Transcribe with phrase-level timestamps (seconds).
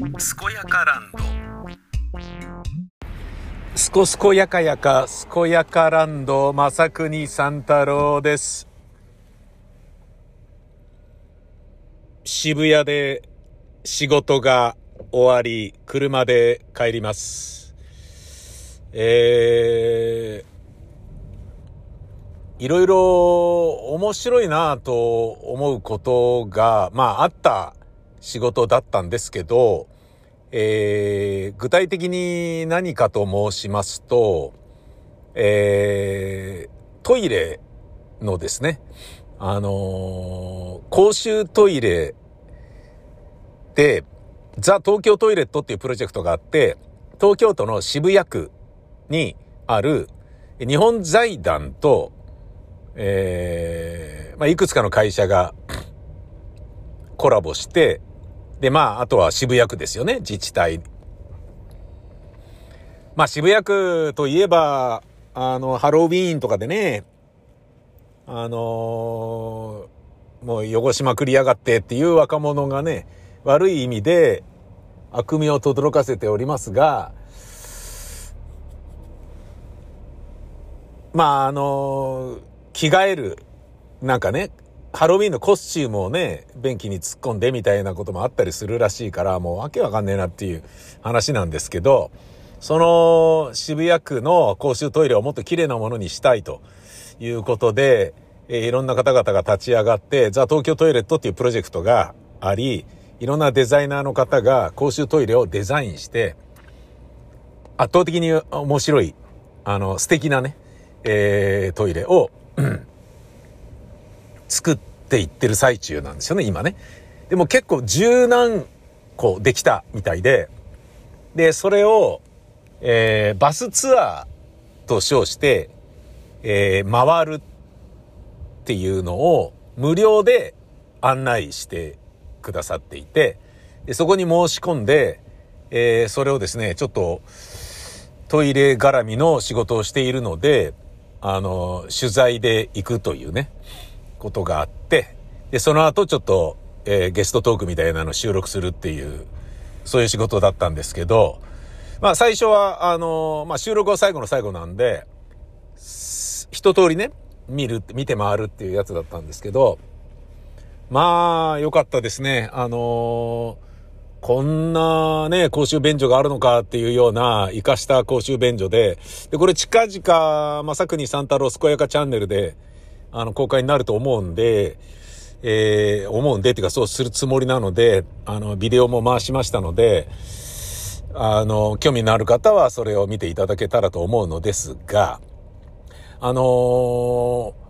[0.00, 0.08] 健
[0.54, 1.18] やかランド
[3.76, 8.66] すこすこやかやか、すこやかランド、正国三太郎です。
[12.24, 13.28] 渋谷で
[13.84, 14.74] 仕事が
[15.12, 17.74] 終わり、車で帰ります。
[18.94, 27.74] えー、いろいろ面白いなぁと思うことが、まああった
[28.22, 29.89] 仕事だったんですけど、
[30.52, 34.52] えー具体的に何かと申しますと、
[35.34, 36.70] えー
[37.02, 37.60] トイレ
[38.20, 38.80] のですね、
[39.38, 42.14] あのー公衆トイレ
[43.74, 44.04] で、
[44.58, 46.76] ザ・東京トイレットっていうプロジェクトがあって、
[47.20, 48.50] 東京都の渋谷区
[49.08, 49.36] に
[49.66, 50.08] ある
[50.58, 52.12] 日本財団と、
[52.96, 55.54] えーまあ、いくつかの会社が
[57.16, 58.00] コラボして、
[58.60, 60.80] で、まあ、あとは渋谷区ですよね、自治体。
[63.16, 65.02] まあ、渋谷区といえば、
[65.34, 67.04] あの、ハロウィーンとかでね、
[68.26, 70.00] あのー
[70.42, 73.06] もう汚しまくりやがってっていう若者がね、
[73.44, 74.42] 悪い意味で
[75.10, 77.12] 悪名を轟かせておりますが、
[81.12, 82.40] まあ、あのー
[82.72, 83.38] 着替える、
[84.00, 84.50] なんかね、
[84.92, 90.64] ハロウィンのコスチュームをね、便器に突っ込んでみたいなこともあったりするらしいから、もうわけわかんねえなっていう
[91.00, 92.10] 話なんですけど、
[92.58, 96.60] その渋谷区の公衆トイレをもっと綺麗なものにしたいと
[97.20, 98.14] いうことで、
[98.48, 102.84] えいろんな方々が立ち上がって、ザ・東京トイレットっていうプロジェクトがあり、
[103.20, 106.36] いろんなデザイナーの方が公衆トイレをデザインして、
[107.76, 109.14] 圧倒的に面白い、
[109.64, 110.56] あの、素敵なね、
[111.04, 112.30] えートイレを、
[114.50, 116.76] 作っていってる最中なんですよね、今ね。
[117.30, 118.66] でも結構十何
[119.16, 120.48] 個できたみたいで、
[121.34, 122.20] で、それを、
[122.82, 125.70] えーバスツアーと称して、
[126.42, 127.40] えー回るっ
[128.64, 130.54] ていうのを無料で
[131.00, 131.98] 案内して
[132.42, 133.38] くださっていて、
[133.86, 135.20] でそこに申し込んで、
[135.70, 137.22] えーそれをですね、ちょっと
[138.26, 140.74] トイレ絡みの仕事をしているので、
[141.20, 143.50] あの、取材で行くというね、
[144.20, 145.16] ことがあって、
[145.50, 149.26] で、その後ちょっと、えーゲストトークみたいなの収録するっていう、
[149.84, 151.40] そういう仕事だったんですけど、
[152.00, 155.04] まあ最初は、あの、まあ収録は最後の最後なんで、
[156.52, 157.10] 一通りね、
[157.48, 159.78] 見る、見て回るっていうやつだったんですけど、
[160.90, 162.50] まあ、良かったですね。
[162.52, 163.58] あの
[164.20, 168.98] こんなね、公衆便所があるのかっていうような、活かした公衆便所で、
[169.30, 172.54] で、これ近々、まさくに三太郎健やかチャンネルで、
[173.12, 174.78] あの、公開になると思うんで、
[175.42, 180.08] えー、思うんでっていうかそうするつもりなので、あの、ビデオも回しましたので、
[181.14, 185.20] あの、興味のある方はそれを見ていただけたらと思うのですが、
[186.20, 187.60] あのー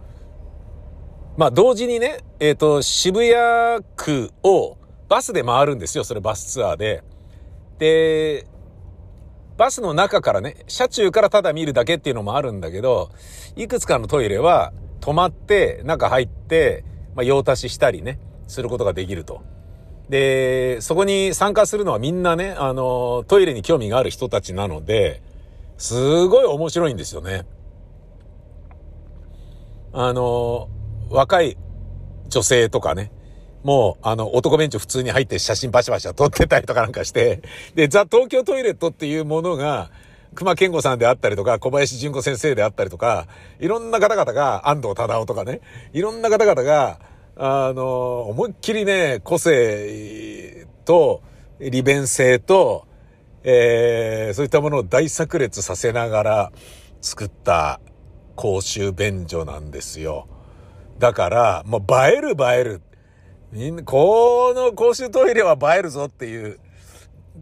[1.37, 4.77] まあ、同時にね、えっ、と、渋谷区を
[5.09, 7.03] バスで回るんですよ、それバスツアーで。
[7.79, 8.47] で、
[9.57, 13.11] バスの中からね、車中からただ見るだけっていうのもあるんだけど、
[13.57, 16.85] いくつかのトイレは止まって、中入って、
[17.15, 19.43] まあ、用足ししたりね、することができると。
[20.09, 25.23] で、そこに参加するのはみんなね、あの、トイレに興味がある人たちなので、
[25.79, 27.47] すごい面白いんですよね。
[29.93, 30.69] あの、
[31.11, 31.57] 若い
[32.29, 33.13] 女性とかね、
[33.63, 37.43] もう、あの、男便所普通に入って写真バシバシ撮ってたりとかなんかして、
[37.75, 39.91] で、ザ・東京トイレットっていうものが、
[40.35, 43.27] 熊健吾さんであったりとか、小林純子先生であったりとか、
[43.59, 45.61] いろんな方々が、安藤忠夫とかね、
[45.93, 47.01] いろんな方々が、
[47.37, 51.23] あの、思いっきりね、個性と、
[51.59, 52.87] 利便性と、
[53.43, 56.53] えーそういったものを大炸裂させながら
[57.01, 57.81] 作った
[58.37, 60.29] 公衆便所なんですよ。
[60.99, 62.83] だから、もう映える映える。
[63.53, 66.61] みんな、この公衆トイレは映えるぞっていう、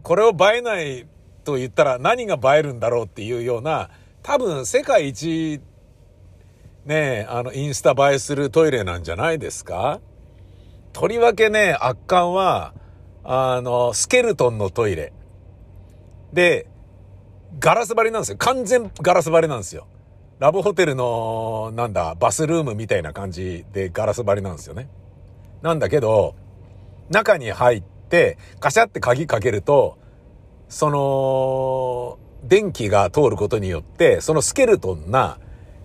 [0.01, 1.05] これを映えない
[1.43, 3.89] と言ったら何が映えるんだろうっていうような、
[4.21, 5.61] 多分世界一、
[6.85, 9.99] ね、あの、インスタ映えするトイレなんじゃないですか？
[10.91, 12.73] とりわけね、圧巻は、
[13.23, 15.13] あの、スケルトンのトイレ。
[16.33, 16.67] で、
[17.59, 18.37] ガラス張りなんですよ。
[18.37, 19.87] 完全ガラス張りなんですよ。
[20.39, 24.89] ラブホテルの、なんだ、バスルームみたいな感じでガラス張りなんですよね。
[25.61, 26.35] なんだけど、
[27.09, 29.98] 中に入って、カシャって鍵かけると、
[30.69, 35.39] その、電気が通ることによって、そのスケルトンな、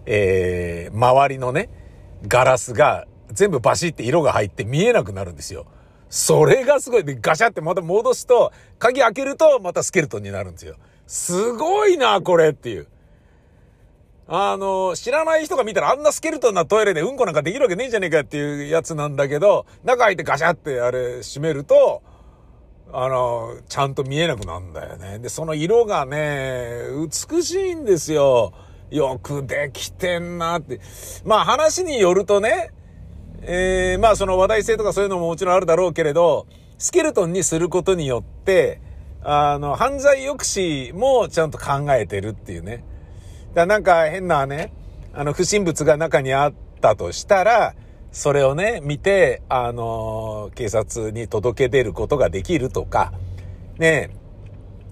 [0.06, 1.70] えー、周りのね、
[2.28, 5.66] ガラスが全部バシって色が入って見えなくなるんですよ。
[6.10, 7.04] それがすごい。
[7.04, 10.76] で、ガシャってまた戻すと、鍵開けるとまたスケルトンになるんですよ。
[11.06, 12.86] すごいな、これっていう。
[14.26, 22.02] あの、知らない人が見たらあんなスケルトンなトイレでうんこなんかできるわけねえじゃねえかっていうやつなんだけど、中入ってガシャってあれ閉めると、
[22.96, 25.18] あの、ちゃんと見えなくなるんだよね。
[25.18, 26.82] で、その色がね、
[27.28, 28.52] 美しいんですよ。
[28.90, 30.80] よくできてんなって。
[31.24, 32.70] まあ話によるとね、
[33.42, 36.46] えー、まあその話題性とかそういうのももちろんあるだろうけれど、
[36.78, 38.80] スケルトンにすることによって、
[39.24, 42.84] あの、犯罪抑止もちゃんと考えてるっていうね。
[43.54, 44.72] だなんか変なね、
[45.12, 47.74] あの、不審物が中にあったとしたら、
[48.14, 53.12] それをね、見て、あの、警察に届け出ることができるとか、
[53.78, 54.10] ね、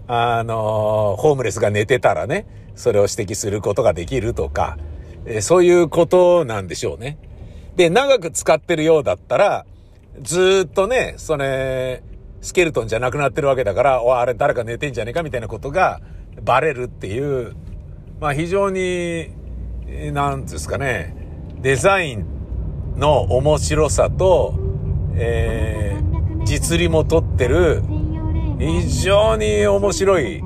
[0.07, 4.77] あの、ホームレスが寝てたらね、それを指摘することができるとか、
[5.25, 7.17] えそういうことなんでしょうね。
[7.77, 9.67] で、長く使ってるようだったら、
[10.21, 12.03] ずっとね、それ、
[12.43, 16.01] スケルトンじゃなくなってるわけだから、おあれ誰か寝てんじゃねえかみたいなことが
[16.43, 17.55] バレるっていう
[18.23, 19.31] まあ非常に、
[20.13, 21.13] なんですかね、
[21.61, 22.32] デザイン
[22.97, 24.55] の面白さと、
[25.15, 27.83] えー、実利も取ってる、
[28.59, 30.43] 非常に面白い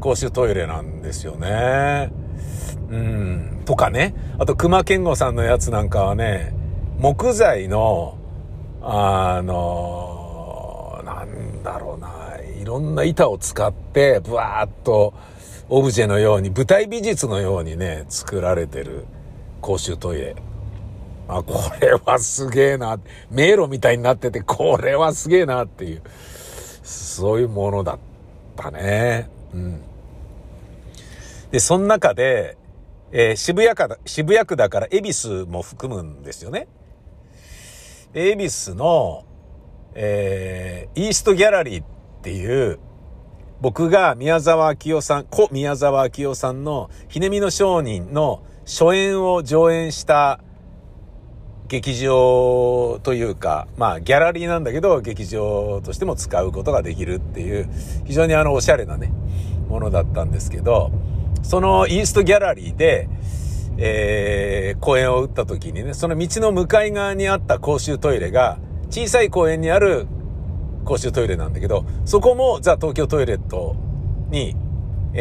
[0.00, 2.12] 公衆トイレなんですよね。
[2.90, 3.62] うん。
[3.64, 4.14] とかね。
[4.38, 6.54] あと、熊健吾さんのやつなんかはね、
[6.98, 8.16] 木材の、
[8.82, 15.12] あの、なんだろうな、いろんな板を使って、ブワーっと、
[15.68, 19.06] オブジェのように、舞台美術のようにね、作られてる
[19.60, 20.36] 公衆トイレ。
[21.28, 22.98] あ、これはすげえな。
[23.30, 26.02] 迷路みたいになってて、これはすげえなっていう、
[26.82, 27.98] そういうものだっ
[28.56, 29.28] たね。
[29.52, 29.82] うん。
[31.50, 32.56] で、その中で、
[33.12, 36.68] えー、渋谷区渋谷区だから恵比寿も含むんですよね。
[38.14, 39.24] 恵比寿の、
[39.94, 41.86] えー、イーストギャラリーっ
[42.22, 42.78] ていう、
[43.60, 50.40] 僕が宮沢明夫さん、故宮沢明夫さんのひねみの商人の初演を上演した
[51.68, 57.68] 劇場というか、まあギャラリーなんだけど劇場としても使うことができるっていう
[58.04, 59.12] 非常にあのおしゃれなね、
[59.68, 60.90] ものだったんですけど、
[61.42, 63.08] そのイーストギャラリーで、
[63.78, 68.58] えー、公演を打った時にね、その道の向かい側にあった公衆トイレが
[68.90, 70.06] 小さい公園にある
[70.84, 73.76] 公衆トイレなんだけど、そこもザ・東京トイレット
[74.30, 74.56] に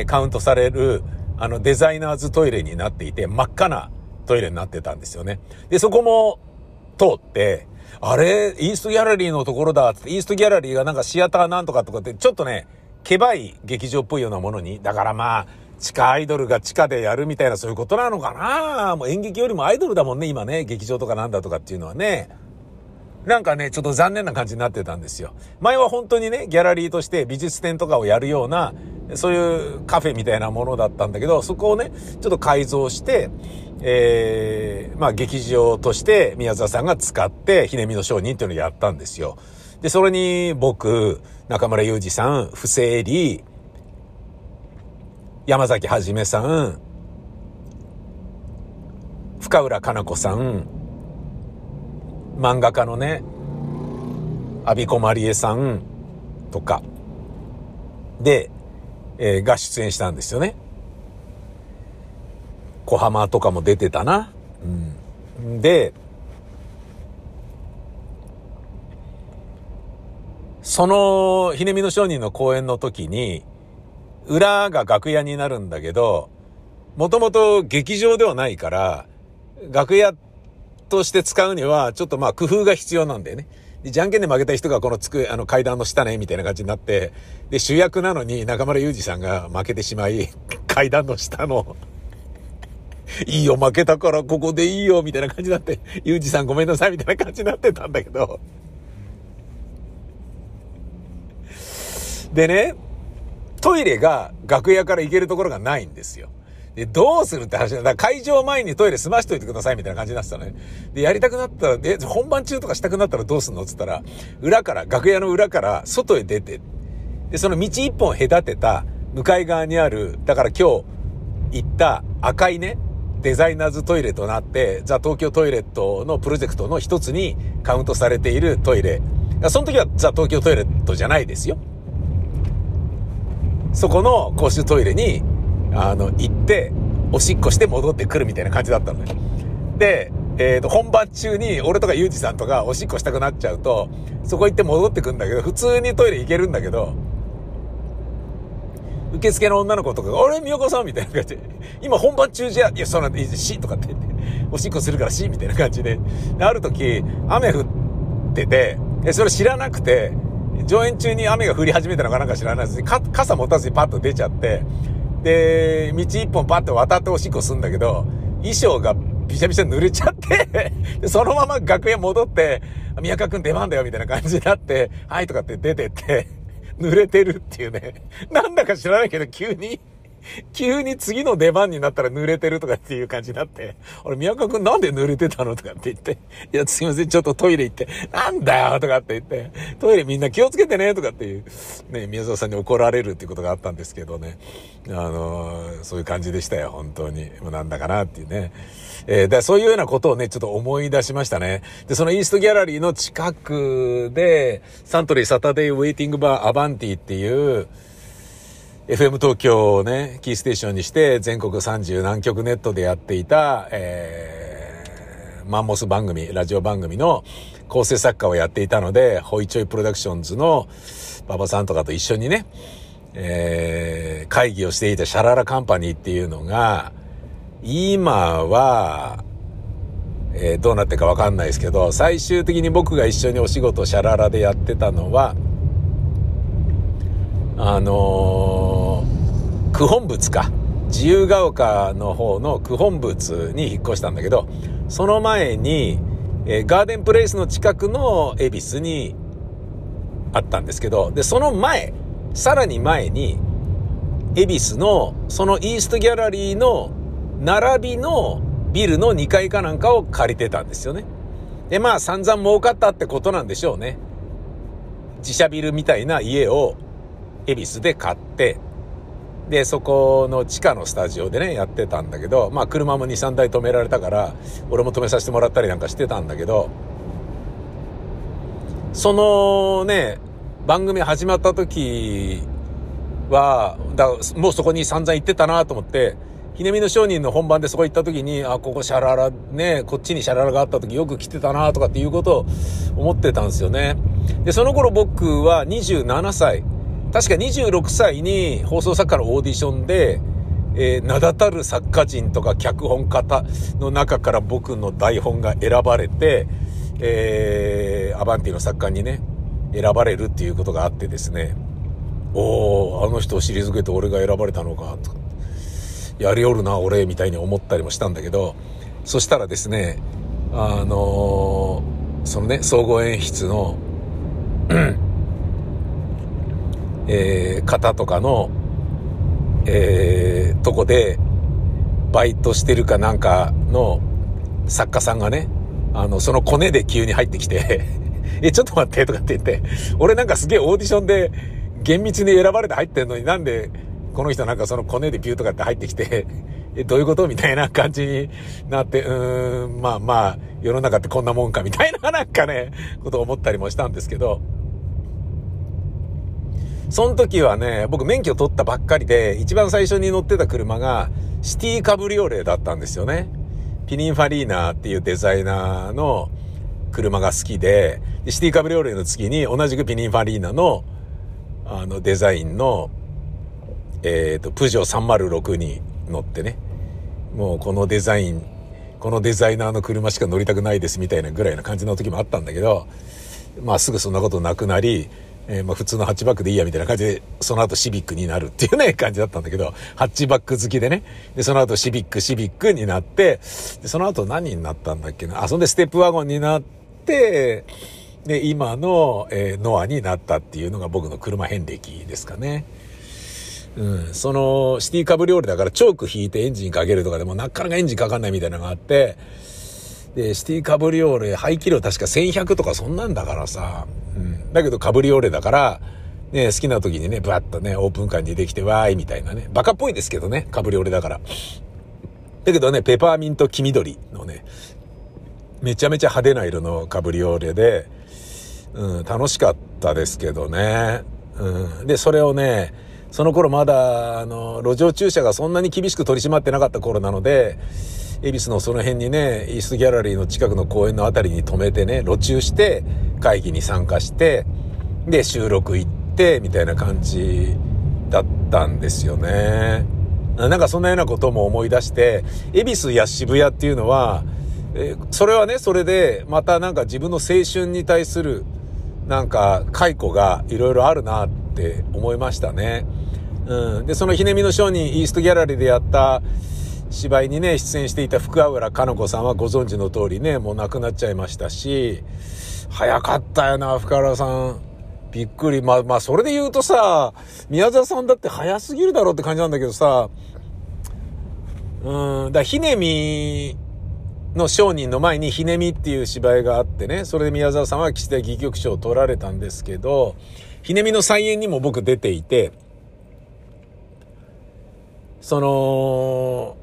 [0.06, 1.03] カウントされる、
[1.38, 3.89] あのデザイナーズトイレになっていて、真っ赤な
[4.25, 5.39] トイレになってたんですよね。
[5.69, 6.39] で、そこも
[6.98, 7.68] 通って、
[8.01, 12.68] あれ、イーストギャラリーのところだって、イーストギャラリーがなんかシアターなんとかとかって、ちょっとね、
[13.04, 15.48] けばい劇場っぽいようなものに、だからまあ、
[15.80, 22.30] 地下アイドルが地下でやるみたいなそういうことなのかなもう演劇よりもアイドルだもんね、今ね、劇場とかなんだとかっていうのはね。
[23.25, 25.33] なんかね、ちょっと残念な感じになってたんですよ。
[25.60, 28.74] 前は本当にね、ギャラリーとして美術展とかをやるような、
[29.16, 31.92] そういうカフェみたいなものだったんだけど、そこをね、
[32.22, 33.30] ちょっと改造して、
[33.81, 39.38] えー、まあ劇場として宮沢さんが使って、ひねみの商人っていうのをやったんですよ。
[39.81, 43.44] で、それに僕、中村祐二さん、不正理、
[45.48, 46.80] 山崎はじめさん、
[49.39, 50.68] 深浦かな子さん、
[52.38, 53.24] 漫画家のね、
[54.66, 55.82] アビコマリエさん
[56.52, 56.82] とか、
[58.22, 58.50] で、
[59.18, 60.56] えー、が出演したんですよね。
[62.86, 64.31] 小浜とかも出てたな。
[65.42, 65.62] うん。
[65.62, 65.94] で、
[70.62, 73.44] その、ひねみの商人の公演の時に、
[74.28, 76.30] 裏が楽屋になるんだけど、
[76.98, 79.06] もともと劇場ではないから、
[79.71, 80.16] 楽屋っ
[80.89, 83.47] として使うには、ちょっとまあ工夫が必要なんだよね。
[83.83, 87.13] じゃんけんで負けた人がこのつく、あの階段の下ね、みたいな感じになって、
[87.49, 90.30] で、主役なのに中村祐二さんが負けてしまい、
[90.68, 91.75] 階段の下の
[93.27, 98.39] いいよ、負けたからここでいいよ、みたいな感じになって、祐二さんごめんなさい、みたいな感じになってたんだけど。
[102.33, 102.75] でね、
[103.61, 106.30] トイレが楽屋から行けるところがないんですよ。
[106.76, 107.82] で、どうするって話だ。
[107.82, 110.54] だ会場前にトイレ済ましといてくださいみたいな感じになってたのね。
[110.94, 114.04] で、やりたくなったら、で、本番中とかしたくなったらどうすんのっつったら、
[114.42, 116.60] 裏から、楽屋の裏から外へ出て、
[117.32, 120.86] で、その道一本隔てた向かい側にある、だから今日
[121.52, 122.78] 行った赤いね、
[123.22, 129.02] デザイナーズトイレとなって、ザ・東京トイレットのプロジェクトの一つにカウントされているトイレ。
[129.50, 131.58] その時はザ・東京トイレットじゃないですよ。
[133.74, 135.24] そこの公衆トイレに
[135.76, 136.72] あの、行って、
[137.12, 139.16] おしっこして戻ってくるみたいな感じだったのね。
[139.78, 143.90] で、えっ、ー、と、本番中に俺とかユージさんとかおしっこしたくなっちゃうと、
[144.24, 146.94] そこ行って戻ってくんだけど、普通にトイレ行けるんだけど、
[149.14, 150.86] 受付の女の子とかが、あれ、宮川さん？
[150.86, 151.40] みたいな感じで、
[151.82, 154.08] 今本番中じゃ、いや、そうなんで、しとかって言って、
[154.52, 156.00] おしっこするからしみたいな感じで。
[156.38, 160.12] である時、雨降ってて、え、それ知らなくて、
[160.66, 164.64] 上演中に雨が降り始めたのかなんか知らないです傘持たずにパッと出ちゃって、
[165.26, 168.06] で、道一本パッと渡っておしっこすんだけど、
[168.38, 170.72] 衣装がびしゃびしゃ濡れちゃって、
[171.10, 172.62] そのまま楽屋戻って、
[173.02, 176.28] 宮川くん出番だよみたいな感じになって、はいとかって出てって、
[176.80, 178.06] 濡れてるっていうね。
[178.30, 179.80] なんだか知らないけど急に
[180.54, 185.56] 急に次の出番になったら濡れてるとかっていう感じになって、俺、宮川くんなんで濡れてたの？
[185.56, 186.18] とかって言って、
[186.54, 188.80] いや、すいません、ちょっとトイレ行って、なんだよ？
[188.80, 190.94] とかって言って、トイレみんな気をつけてね？
[190.94, 191.46] とかっていう、
[191.90, 194.38] ね、宮沢さんに怒られるっていうことがあったんですけどね、
[194.88, 197.30] あのー、そういう感じでしたよ、本当に。
[197.42, 198.52] もうなんだかなっていうね。
[199.08, 201.62] えー、だそういうようなことをね、ちょっと思い出しましたね。
[201.88, 207.68] で、そのイーストギャラリーの近くで、サントリーサタデーウェイティングバーアバンティっていう、
[208.87, 217.23] FM 東京をね、キーステーションにして全国30何局ネットでやっていた、えー、マンモス番組、ラジオ番組の
[217.68, 220.68] 構成作家をやっていたので、ホイチョイプロダクションズの
[221.25, 222.45] 馬場さんとかと一緒にね、
[223.15, 226.92] えー、会議をしていたシャララカンパニーっていうのが、
[227.63, 229.23] 今は、
[230.35, 235.35] えー、どうなってかわかんないですけど、最終的に僕が一緒にお仕事シャララでやってたのは、
[237.57, 238.44] あのー、
[239.78, 240.50] 九品仏か。
[240.86, 244.48] 自由が丘の方の九品仏に引っ越したんだけど、
[244.88, 246.00] その前に、
[246.46, 249.16] えー、ガーデンプレイスの近くの恵比寿に
[250.32, 251.92] あったんですけど、で、その前、
[252.34, 253.38] さらに前に、
[254.38, 256.92] 恵比寿の、そのイーストギャラリーの
[257.42, 258.42] 並びの
[258.72, 261.04] ビルの2階かなんかを借りてたんですよね。
[261.70, 263.98] で、まあ散々儲かったってことなんでしょうね。
[265.18, 266.78] 自社ビルみたいな家を
[267.46, 268.58] 恵比寿で買って、
[269.49, 274.33] で、そこの地下のスタジオでね、やってたんだけど、まあ車も2、3台止められたから、
[274.71, 276.69] 俺も止めさせてもらったりなんかしてたんだけど、
[278.94, 280.18] そのね、
[280.66, 282.42] 番組始まった時
[283.30, 286.16] は、だもうそこに散々行ってたなと思って、
[286.56, 292.45] ひねみの商人の本番でそこ行った時に、あ、ここシャララ、ね、こっちにシャララがあった時よく来てたなとかっていうことを
[292.95, 293.97] 思ってたんですよね。
[294.45, 296.64] で、その頃僕は27歳。
[297.12, 300.19] 確か26歳に放送作家のオーディションで、
[300.76, 303.24] えー、名だたる作家人とか脚本家
[303.80, 306.47] の中から僕の台本が選ばれて、
[307.00, 309.21] えー、アバンティの作家にね、
[309.74, 311.56] 選ばれるっていうことがあってですね、
[312.33, 315.18] おー、あの人を退けて俺が選ばれたのか、とか、
[316.19, 318.56] やりおるな、俺、みたいに思ったりもしたんだけど、
[319.06, 320.00] そしたらですね、
[320.54, 323.78] あのー、そのね、総合演出の、
[327.07, 328.50] えー、方とかの、
[329.66, 331.19] えー、とこで、
[332.12, 334.00] バイトしてるかなんかの
[334.68, 335.50] 作家さんがね、
[335.94, 337.81] あの、そのコネで急に入ってきて
[338.42, 339.62] え、ちょっと待ってとかって言って、
[340.00, 341.31] 俺なんかすげえオーディションで
[341.83, 343.69] 厳密に選ばれて入ってんのになんで、
[344.14, 346.26] この人なんかそのコネでピューとかって入ってきて
[346.76, 348.30] え、どういうことみたいな感じに
[348.69, 352.71] なって、うーん、まあまあ、世の中ってこんなもんかみたいななんかね、
[353.04, 354.42] ことを思ったりもしたんですけど、
[356.89, 361.09] その時はね、僕免許取ったばっかりで、一番最初に乗ってた車が、
[361.42, 363.27] シティカブリオレだったんですよね。
[363.87, 366.30] ピニンファリーナっていうデザイナーの
[366.92, 370.83] 車が好きで、シティカブリオレの次に同じくピニンファリーナの、
[371.65, 372.89] あのデザインの、
[374.04, 376.57] えっ、ー、と、プジョー306に乗ってね、
[377.35, 378.44] もうこのデザイン、
[378.99, 382.87] このデザイナーの車しか乗りたくないですみたいなぐらいな感じの時もあったんだけど、
[383.61, 385.09] まあすぐそんなことなくなり、
[385.47, 391.04] えー、まあ普通のハッチバックでいいやみたいな感じで、その後シビックになるっていうね、感じだったんだけど、ハッチバック好きでね。
[391.35, 393.40] で、その後シビック、シビックになって、
[393.81, 395.44] で、その後何になったんだっけな。
[395.44, 396.64] あ、そんでステップワゴンになっ
[397.06, 397.64] て、
[398.25, 402.66] で、今の、えー、ノアになったっていうのが僕の車遍歴ですかね。
[403.78, 409.18] うん、その、シティカブリオールだからチョーク引いてエンジンかけるとかでもなかなかエンジンかかんないみたいなのがあって、
[410.16, 414.54] で、シティカブリオール、排気量確か1100とかそんなんだからさ、うん。
[414.54, 415.81] だけどカブリオーレだから、
[416.31, 419.50] ね、好きな時にね、ブワッとね、オープンカーにできて、わーい、みたいなね。
[419.54, 421.19] バカっぽいですけどね、カブリオーレだから。
[422.45, 424.45] だけどね、ペパーミント黄緑のね、
[425.62, 427.88] めちゃめちゃ派手な色のカブリオーレで、
[428.74, 431.04] うん、楽しかったですけどね。
[431.38, 431.88] うん。
[431.88, 432.74] で、それをね、
[433.12, 437.57] その頃まだ、あの、路上駐車がそんなに厳しく取り締まってなかった頃なので、
[438.22, 442.84] 恵比寿のその辺にね、イーストギャラリーの近くの公園の辺りに止めてね、路中して
[443.19, 444.45] 会議に参加して、
[445.07, 447.56] で、収録行って、みたいな感じ
[448.10, 449.86] だったんですよね。
[450.38, 454.24] なんかそんなようなことも思い出して、恵比寿や渋谷っていうのは、
[454.76, 458.44] えそれはね、それで、またなんか自分の青春に対する、
[459.07, 462.86] なんか、解雇がいろいろあるなって思いましたね。
[463.48, 463.86] うん。
[463.86, 466.22] で、そのひねみの商人、イーストギャラリーでやった
[466.89, 472.04] 芝居にね、出演していた福浦かの子さんはご存知の通りね、もう亡くなっちゃいましたし、
[472.69, 474.59] 早かったよな、福原さん。
[475.11, 475.61] びっくり。
[475.61, 477.13] まあ、まあ、それで言うとさ、
[477.49, 480.09] 宮沢さんだって早すぎるだろうって感じなんだけどさ、
[481.85, 483.56] うん、だひねみ
[484.35, 490.15] の商人の前にひねみっていう芝居があってね、それで宮沢さんは岸田戯曲賞を取られたんですけど、
[490.61, 492.51] ひねみの再演にも僕出ていて、
[495.21, 496.57] その、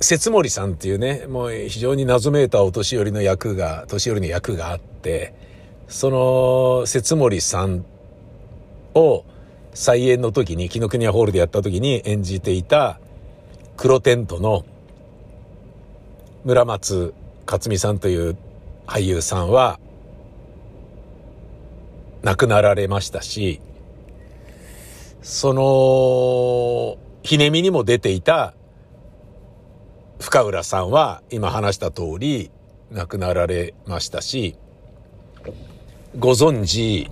[0.00, 5.34] 節森さんっていうね、もう非常に謎めいたお年寄りの役が、年寄りの役があって、
[5.88, 7.84] その、節森さん
[8.94, 9.24] を
[9.74, 12.98] 再演の時に、紀ノ国屋ホールでやった時に演じていた
[13.76, 14.64] 黒テントの
[16.44, 17.12] 村松
[17.44, 18.36] 克美さんという
[18.86, 19.78] 俳優さんは
[22.22, 23.60] 亡くなられましたし、
[25.20, 28.54] その、ひねみにも出ていた
[30.20, 32.50] 深浦さんは今話した通り
[32.92, 34.54] 亡くなられましたし、
[36.18, 37.10] ご存知、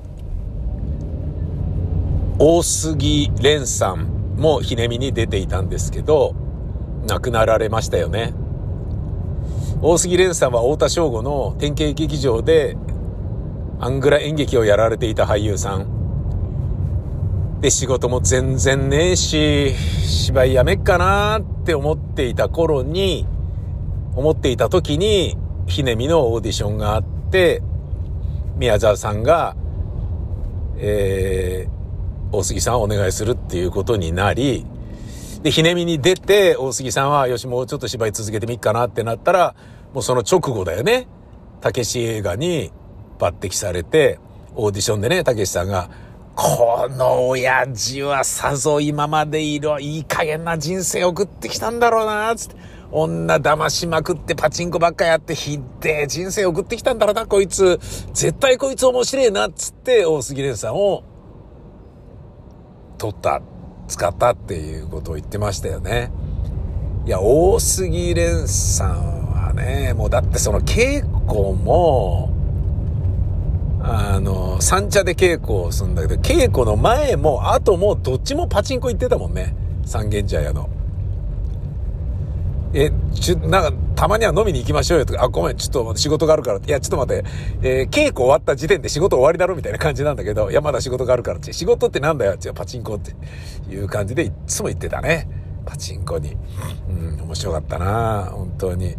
[2.39, 6.35] 大杉蓮さんもひねみに出ていたんですけど、
[7.07, 8.35] 亡くなられましたよね。
[9.81, 12.77] 大杉蓮さんは太田省吾の典型劇場で
[13.81, 17.61] アングラ演劇をやられていた俳優さん。
[17.63, 19.75] で、仕事も全然ねえし、
[20.05, 23.27] 芝居やめっかなって思っていた頃に、
[24.17, 25.37] 思っていた時に、
[25.69, 27.63] ひねみのオーディションがあって、
[28.57, 29.55] 宮沢さんが、
[30.79, 34.67] えー、大杉さんをお願いするっていうことになり、
[35.45, 39.55] で、ひねみに出て、大杉さんは、よし、もうちょっと芝居続けてみっかなってなったら、
[39.95, 41.07] もうその直後だよね。
[41.61, 42.73] たけし映画に
[43.21, 44.19] 抜擢されて、
[44.57, 45.89] オーディションでね、たけしさんが、
[46.41, 52.55] この親父はさぞ今までいる、いい加減な人生送ってきたんだろうな、つって。
[52.93, 57.81] 女騙しまくってパチンコばっかやってひでえ人生送ってきたんだろうな、こいつ。
[58.13, 61.03] 絶対こいつ面白いな、つって大杉蓮さんを
[62.99, 63.43] 取った。
[63.89, 66.13] 使ったっていうことを言ってましたよね。
[67.05, 72.31] いや、大杉蓮さんはね、もうだってその稽古も、
[74.19, 79.55] あの、三茶で稽古をするんだけど、稽古の前も後もどっちもパチンコ行ってたもんね。
[79.87, 80.69] 三軒茶屋の。
[82.75, 86.59] え、ちゅ、なんか、たまには飲みに行きましょうよとか、あ、ごめん、ちょっと仕事があるから。
[86.59, 87.25] いや、ちょっと待って、
[87.63, 93.13] えー、稽古終わった時点で仕事終わりだろみたいな感じなんだけど、いや、まだ仕事があるからって、仕事ってなんだよってパチンコって
[93.73, 95.29] いう感じでいっつも言ってたね。
[95.65, 96.37] パチンコに。
[96.89, 98.97] うん、面白かったな本当に。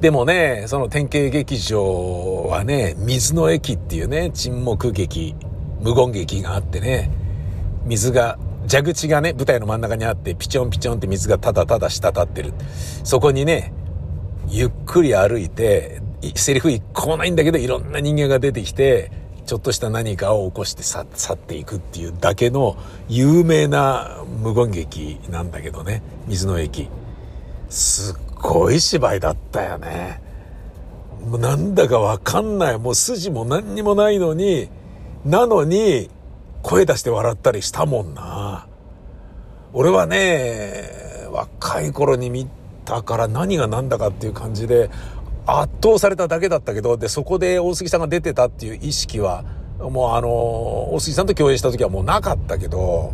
[0.00, 5.34] でもね、その典型劇場はね、水の駅っていうね、沈黙劇、
[5.80, 7.10] 無言劇があってね、
[7.84, 8.38] 水が
[8.70, 12.54] 蛇口がね、舞台の真ん中にあって、ピチョンピチョンって水がただただ滴ってる。
[13.04, 13.72] そこにね、
[14.48, 16.00] ゆっくり歩いて、
[16.34, 19.10] セリフ一個もないんだけど、いろんな人間が出てきて、
[19.44, 21.02] ちょっとした何かを起こして去
[21.34, 22.76] っていくっていうだけの
[23.08, 26.88] 有名な無言劇なんだけどね、水の駅。
[27.68, 30.20] すっごい芝居だったよね。
[31.26, 32.78] もうなんだかわかんない。
[32.78, 34.68] もう筋も何にもないのに、
[35.24, 36.10] なのに、
[36.62, 38.66] 声出して笑ったりしたもんな。
[39.72, 40.90] 俺はね、
[41.30, 42.48] 若い頃に見
[42.84, 44.90] たから何が何だかっていう感じで
[45.46, 49.44] 圧倒されただけだったけど、で、そこで大杉さんが出てたっていう意識は、
[49.78, 50.28] もうあの、
[50.92, 53.12] 大杉さんと共演した時はもうなかったけど、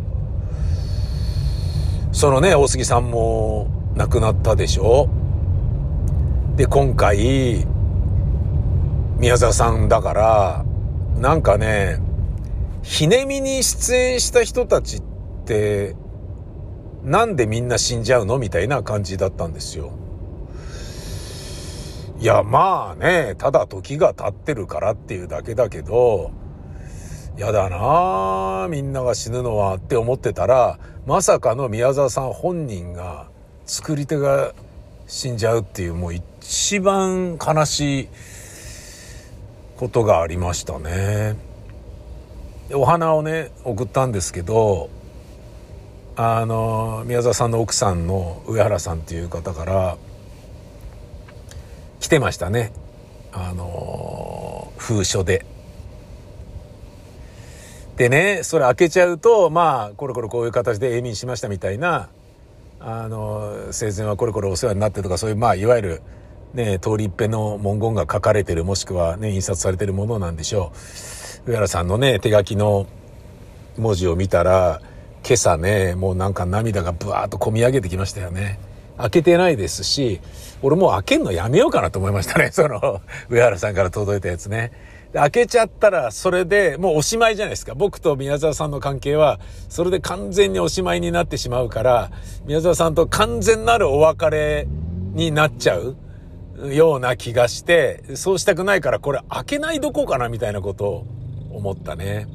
[2.11, 5.09] そのね、大杉さんも亡くなったでしょ？
[6.55, 7.65] で、今回、
[9.17, 10.65] 宮沢さんだから、
[11.19, 11.99] なんかね、
[12.83, 15.01] ひねみに出演した人たちっ
[15.45, 15.95] て、
[17.03, 19.91] なんでみんな死んじゃうのみたいな感じだったんですよ。
[22.19, 26.31] いや、まあね、ただ時が経ってるからっていうだけだけど、
[27.37, 33.29] やだなあみんなが死ぬのはって思ってたら、まさかの宮沢さん本人が、
[33.67, 34.53] 作り手が
[35.07, 38.09] 死んじゃうっていう、もう一番悲しい
[39.77, 41.35] ことがありましたね。
[42.73, 44.89] お花をね送ったんですけど
[46.17, 49.97] あの宮沢さんの奥さんの上原さんっていう方から
[51.99, 52.73] 来てましたね
[53.31, 55.45] あの封書で。
[57.95, 62.09] でねそれ開けちゃうとまあこれこれこういう形で永眠しましたみたいな
[62.79, 66.01] あの生前はこれこれお世話になってとかそういうまあいわゆる
[66.53, 70.71] ね通り一遍の文言が書かれてるもしくはね印刷されてるものなんでしょ
[71.45, 71.49] う。
[71.49, 72.87] 上原さんのね手書きの
[73.77, 74.81] 文字を見たら
[75.25, 78.59] 今朝ねもうなんか涙がブワーッと込み上げてきましたよね。
[78.97, 80.21] 開けてないですし
[80.63, 82.51] 俺もう開けんのやめようかなと思いましたね。
[82.51, 84.71] その上原さんから届いたやつね。
[85.17, 87.73] 開けちゃったらそれでもうおしまいじゃないですか。
[87.73, 92.11] 僕と宮沢さんの関係はそれで完全におしまいになってしまうから、
[92.45, 94.67] 宮沢さんと完全なるお別れ
[95.13, 95.95] になっちゃう
[96.71, 101.05] ような気がして、そうしたくないからこれ開けないどこかなみたいなことを
[101.51, 102.27] 思ったね。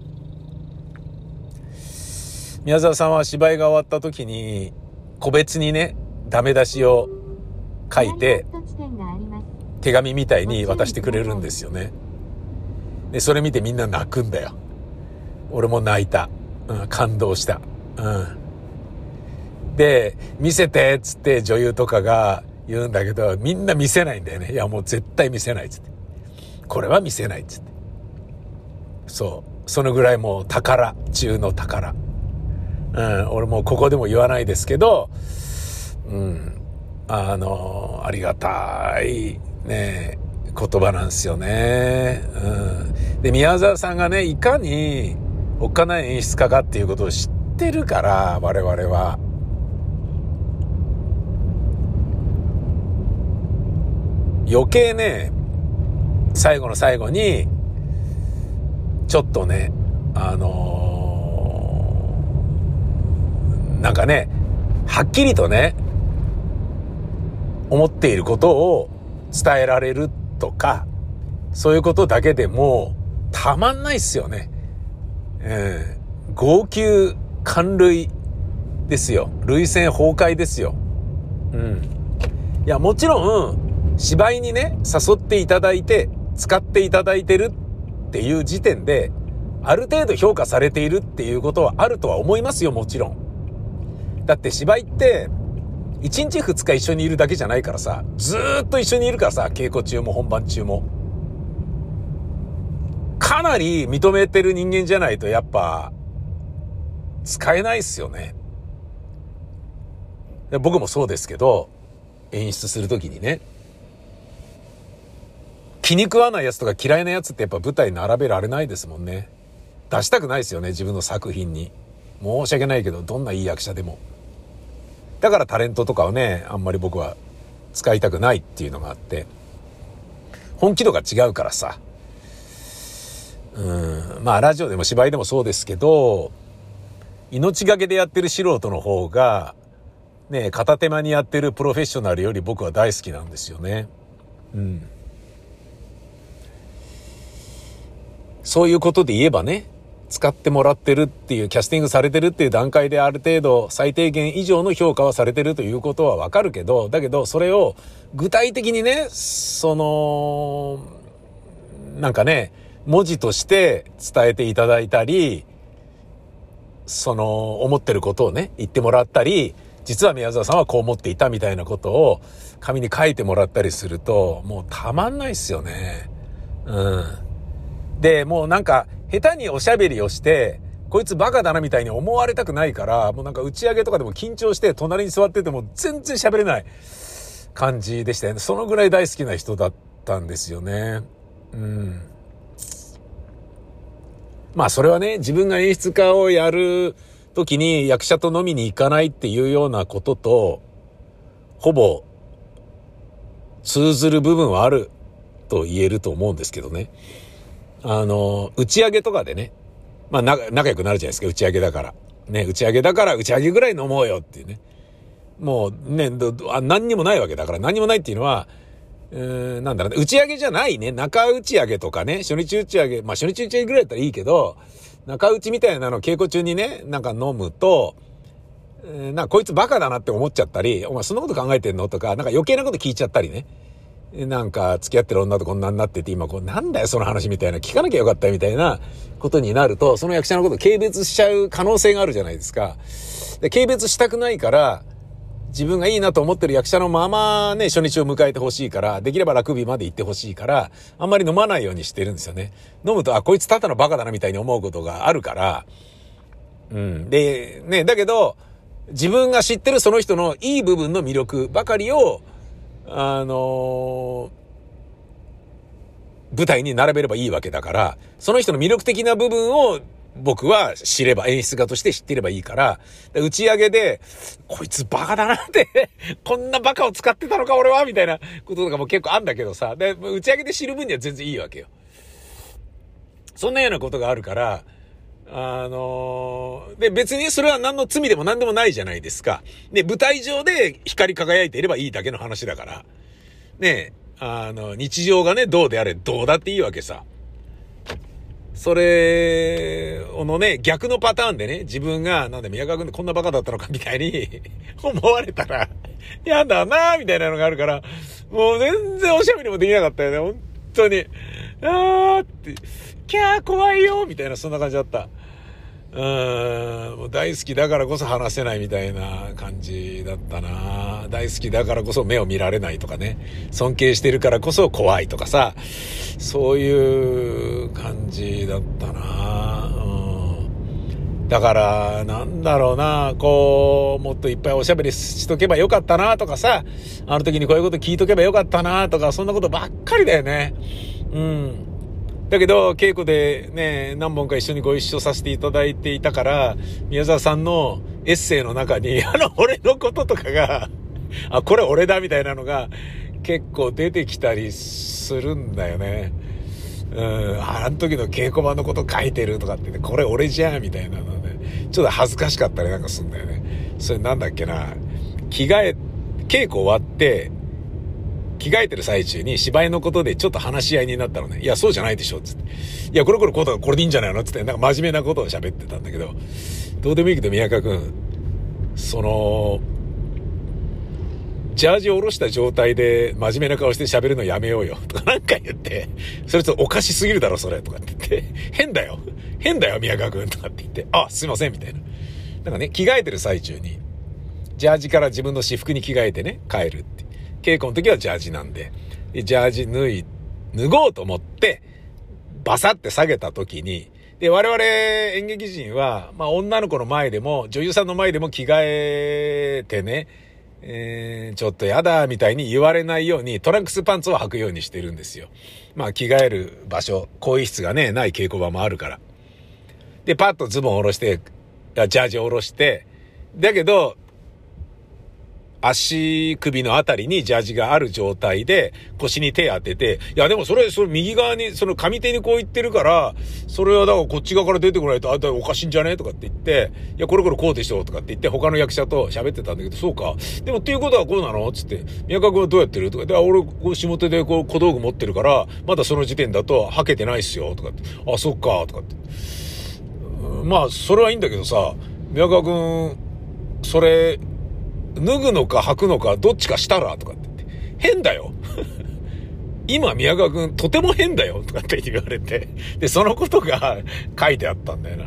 [2.64, 4.72] 宮沢さんは芝居が終わった時に
[5.20, 5.96] 個別にね、
[6.28, 7.08] ダメ出しを
[7.92, 8.44] 書いて、
[9.80, 11.92] 手紙みたいに渡してくれるんですよね。
[13.12, 14.52] で、それ見てみんな泣くんだよ。
[15.50, 16.28] 俺も泣いた。
[16.68, 17.60] うん、感動した。
[17.98, 18.02] う
[19.72, 19.76] ん。
[19.76, 24.52] で、見せてっつって女優とかが言うんだけど、みんな見せないんだよね。
[24.52, 25.90] いや、もう絶対見せないっつって。
[26.68, 27.70] これは見せないっつって。
[29.06, 29.70] そう。
[29.70, 31.94] そのぐらいもう宝中の宝。
[32.94, 35.10] うん、俺もここでも言わないですけど、
[36.08, 36.60] うん、
[37.08, 40.18] あの、ありがたい、ね、
[40.58, 42.22] 言葉なんですよね。
[42.34, 43.22] うん。
[43.22, 45.16] で、宮沢さんがね、いかに
[45.60, 49.18] おっかない演出家かっていうことを知ってるから、我々は。
[54.48, 55.32] 余計ね、
[56.34, 57.48] 最後の最後に、
[59.06, 59.72] ちょっとね、
[60.14, 64.28] あのー、なんかね、
[64.86, 65.74] はっきりとね、
[67.70, 68.90] 思っていることを
[69.32, 70.08] 伝えられるっ
[70.42, 70.88] とか、
[71.52, 72.96] そういうことだけでも
[73.30, 74.50] たまんないっすよね。
[75.38, 78.10] えー、号泣、感涙
[78.88, 79.30] ですよ。
[79.46, 80.74] 涙腺崩壊ですよ。
[81.52, 81.82] うん。
[82.66, 87.52] いや、もちろん、芝居にね、誘っていただいて、使っていただいてる
[88.08, 89.12] っていう時点で、
[89.62, 94.26] ある程度評価されているっていうことはあるとは思いますよ、もちろん。
[94.26, 95.28] だって芝居って、
[96.02, 100.82] 1日2日一緒にいるだけじゃないからさ、ずっと一緒にいるからさ、稽古中も本番中も。
[103.20, 105.92] かなり認めてる人間じゃないとやっぱ、
[107.24, 108.34] 使えないっすよね。
[110.60, 111.70] 僕もそうですけど、
[112.32, 113.40] 演出するときにね、
[115.82, 119.28] 気に食わないやつとか嫌いなやつってやっぱ舞台並べられないですもんね。
[119.88, 121.70] 出したくないですよね、自分の作品に。
[122.20, 123.98] 申し訳ないけど、どんないい役者でも。
[125.22, 127.16] だからタレントとかはね、あんまり僕は
[127.72, 129.24] 使いたくないっていうのがあって、
[130.56, 131.78] 本気度が違うからさ。
[133.54, 133.60] う
[134.20, 136.32] ん、まあラジオでも芝居でもそうですけど、
[137.30, 139.54] 命がけでやってる素人の方が、
[140.28, 143.86] ね、片手間にやってるプロフェッショナルより僕は大好きなんですよね。
[144.56, 144.88] うん。
[148.42, 149.66] そういうことで言えばね、
[150.12, 157.76] 使ってもらってるっていう、キャスティングされてるっていう段階である程度最低限以上の評価はされてるということはわかるけど、だけどそれを
[158.14, 160.80] 具体的にね、その、
[161.98, 162.52] なんかね、
[162.84, 165.46] 文字として伝えていただいたり、
[166.84, 169.54] その、思ってることをね、言ってもらったり、
[169.86, 172.20] 実は宮沢さんはこう思っていたみたいなことを
[172.60, 176.10] 紙に書いてもらったりすると、もうたまんないっすよね。
[176.66, 177.04] うん。
[178.00, 186.64] で、もうなんか、下手におしゃべりをして、こいつバカだなみたいに思われたくないから、もうなんか打ち上げとかでも緊張して隣に座ってても全然喋れない
[187.52, 188.40] 感じでしたよね。
[188.40, 189.72] そのぐらい大好きな人だっ
[190.06, 191.02] たんですよね。
[191.52, 192.00] うん。
[194.54, 196.96] まあそれはね、自分が演出家をやる
[197.34, 200.62] 時に役者と飲みに行かないっていうようなことと、
[201.58, 202.02] ほぼ
[203.62, 204.90] 通ずる部分はある
[205.50, 206.90] と言えると思うんですけどね。
[207.84, 209.52] あの、打ち上げとかでね、
[210.10, 211.94] まあ仲良くなるじゃないですか、打ち上げだから。
[212.28, 214.60] ね、打ち上げだから打ち上げぐらい飲もうよっていうね。
[215.40, 216.10] もうね、
[216.62, 218.46] 何にもないわけだから、何にもないっていうのは、
[219.10, 224.56] うーん、なんだろう、打ち上げじゃないね、中打ち上げとかね、初日打ち上げ、まあ初日打ち上げぐらいだったらいいけど、
[225.06, 227.96] 中打ちみたいなの稽古中にね、なんか飲むと、
[228.84, 231.88] え、なんかこいつバカだなって思っちゃったり、お前そんなこと考えてんの？
[231.88, 233.46] とか、なんか余計なこと聞いちゃったりね。
[234.12, 238.78] なんか付き合ってる女とこんなになってて今こうなんだよその話みたいな聞かなきゃよかったみたいな
[239.18, 242.76] ことになるとその役者のこと軽蔑しちゃう可能性があるじゃないですか。
[243.42, 244.84] で、軽蔑したくないから、
[245.48, 252.52] 自分がいいなと思ってる役者のままね、初日を迎えてほしいから、できればラグビーまで行ってほしいから、あんまり飲まないようにしてるんですよね。
[252.86, 255.66] 飲むと、あ、こいつただのバカだなみたいに思うことがあるから、
[256.70, 257.10] うん。
[257.10, 258.36] で、ね、だけど、
[258.90, 262.20] 自分が知ってるその人のいい部分の魅力ばかりを、
[262.86, 264.42] あのー
[266.34, 269.80] 舞台に並べればいいわけだから、その人の魅力的な部分を
[270.16, 272.80] 僕は知れば、演出家として知ってればいいから、
[273.14, 274.00] 打ち上げで、
[274.48, 275.68] こいつバカだなって
[276.24, 281.66] こんなバカを使ってたのか俺はみたいなこととかも結構あんだけどさ、で、打ち上げで知る分には全然いいわけよ。
[283.34, 284.64] そんなようなことがあるから、
[285.34, 289.42] あのー、で、別にそれは何の罪でも何でもないじゃないですか。
[289.72, 292.84] で、舞台上で光り輝いていればいいだけの話だから。
[293.58, 297.02] ねあの、日常がね、どうであれ、どうだっていいわけさ。
[298.54, 304.28] それ、のね、逆のパターンでね、自分が、なんで宮川君ってこんなバカだったのかみたいに
[304.82, 305.66] 思われたら、
[306.26, 307.82] やだなみたいなのがあるから、
[308.30, 310.40] もう全然おしゃべりもできなかったよね、本
[310.74, 311.06] 当に。
[311.62, 312.54] あーって、
[313.06, 315.08] キャー怖いよみたいな、そんな感じだった。
[315.94, 323.18] うん、もう大好きだからこそ話せないみたいな感じだったな大好きだからこそ目を見られないとかね。
[323.50, 325.54] 尊敬してるからこそ怖いとかさ。
[326.18, 330.44] そういう感じだったなう
[331.24, 331.28] ん。
[331.28, 336.64] だから、なんだろうなこう、もっといっぱいおしゃべりしとけばよかったなとかさ。
[337.06, 340.54] あの時にこういうこと聞いとけばよかったなとか、そんなことばっかりだよね。
[341.12, 341.71] うん。
[342.32, 346.56] だけど、稽古でね、何本か一緒にご一緒させていただいていたから、
[346.88, 350.70] 宮沢さんのエッセイの中に、 あの、俺のこととかが、
[351.28, 352.70] あ、これ俺だみたいなのが
[353.22, 356.14] 結構出てきたりするんだよね。
[356.96, 361.38] うん、あの時の稽古場のこと書いてるとかってね、これ俺じゃんみたいなのね、
[361.70, 363.42] ちょっと恥ずかしかったりなんかするんだよね。
[363.78, 364.68] それなんだっけな、
[365.28, 365.76] 着替え、
[366.28, 367.30] 稽古終わって、
[368.42, 371.38] 着替えてる最中に芝居のことでちょっと話し合いになったのね。
[371.40, 372.42] いや、そうじゃないでしょ、つって。
[372.92, 374.24] いや、これこれこうだこれでいいんじゃないの？
[374.24, 376.12] つって、なんか真面目なことを喋ってたんだけど、
[376.80, 377.92] どうでもいいけど宮川くん、
[378.74, 379.60] その、
[381.54, 384.76] ジャージを下ろした状態で真面目な顔して喋るのやめようよ。
[384.88, 385.88] とかなんか言って、
[386.26, 387.62] それちょっとおかしすぎるだろ、それ。
[387.62, 388.98] とかって言って、変だよ。
[389.38, 390.28] 変だよ、宮川くん。
[390.28, 391.78] とかって言って、あ、すいません、みたいな。
[392.44, 393.78] なんかね、着替えてる最中に、
[394.56, 397.04] ジャージから自分の私服に着替えてね、帰るって。
[397.42, 398.72] 稽古の時はジャージなんで、
[399.12, 400.04] でジャージ脱い、
[400.54, 401.62] 脱ごうと思って、
[402.44, 410.06] バサって下げた時に、で、我々演劇人は、まあ女の子の前でも、女優さんの前でも着替えてね、
[410.62, 415.28] えー、ちょっとやだ、みたいに言われないように、トランクスパンツを履くようにしてるんですよ。
[415.74, 419.00] まあ着替える場所、更衣室がね、ない稽古場もあるから。
[420.04, 421.18] で、パッとズボンを下ろして、
[421.74, 422.86] ジャージを下ろして、
[423.36, 423.96] だけど、
[425.62, 433.14] 足首のあたりにジャージがある状態で腰に手当てて、いやでもそれ、その右側に、その上手にこう言ってるから、
[433.46, 435.96] それはだからこっち側から出てこないと、あんたおかしいんじゃね？
[435.96, 440.16] とかって言って、いやこれこれこうでしょとかって言って他の役者と喋ってたんだけど、そうか。
[440.44, 441.50] でもっていうことはこうなの？
[441.52, 442.90] つって、宮川君はどうやってる？
[442.90, 443.42] とかで、あ、俺、
[443.74, 448.96] 下手でこう小道具持ってるから、まだその時点だと履けてないっすよとかって、あ、そっか、とかって。
[450.44, 451.74] まあ、それはいいんだけどさ、
[452.10, 452.96] 宮川君、
[453.62, 454.18] それ、
[454.94, 457.46] 脱ぐのか履くのかどっちかしたらとかって言って、
[457.78, 458.32] 変だよ
[459.68, 463.78] 今宮川くんとても変だよとかって言われて、で、そのことが
[464.18, 465.06] 書いてあったんだよな。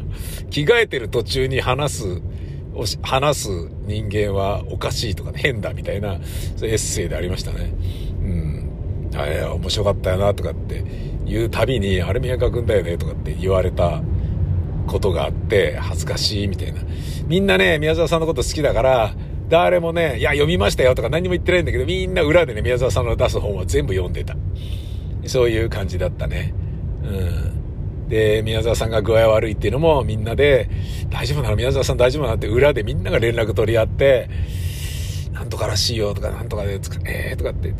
[0.49, 2.21] 着替えてる途中に話す、
[3.01, 3.49] 話す
[3.85, 7.73] 人間はおかしいとかね、変だみたいな、エッセイでありましたね。
[8.21, 8.71] うん。
[9.15, 10.83] あれ、面白かったよなとかって
[11.25, 14.01] 言うたびに、あれ宮川くんだよねとかって言われた
[14.87, 16.81] ことがあって、恥ずかしいみたいな。
[17.27, 19.15] みんなね、宮沢さんのこと好きだから、
[19.49, 24.35] 誰もね、いや、読みましたよとか何も言ってないんだけど、みんな裏でね、宮沢さんの出す本は全部読んでた。
[25.27, 26.53] そういう感じだったね。
[27.03, 28.07] うん。
[28.07, 30.69] で、宮沢さんが具合悪いっていうのもみんなで、
[31.09, 31.55] 大丈夫なの？
[31.55, 32.35] 宮沢さん大丈夫なの？
[32.35, 34.29] って裏でみんなが連絡取り合って、
[35.31, 36.73] なんとからしいよとか、なんとかで、
[37.05, 37.71] えーとかって、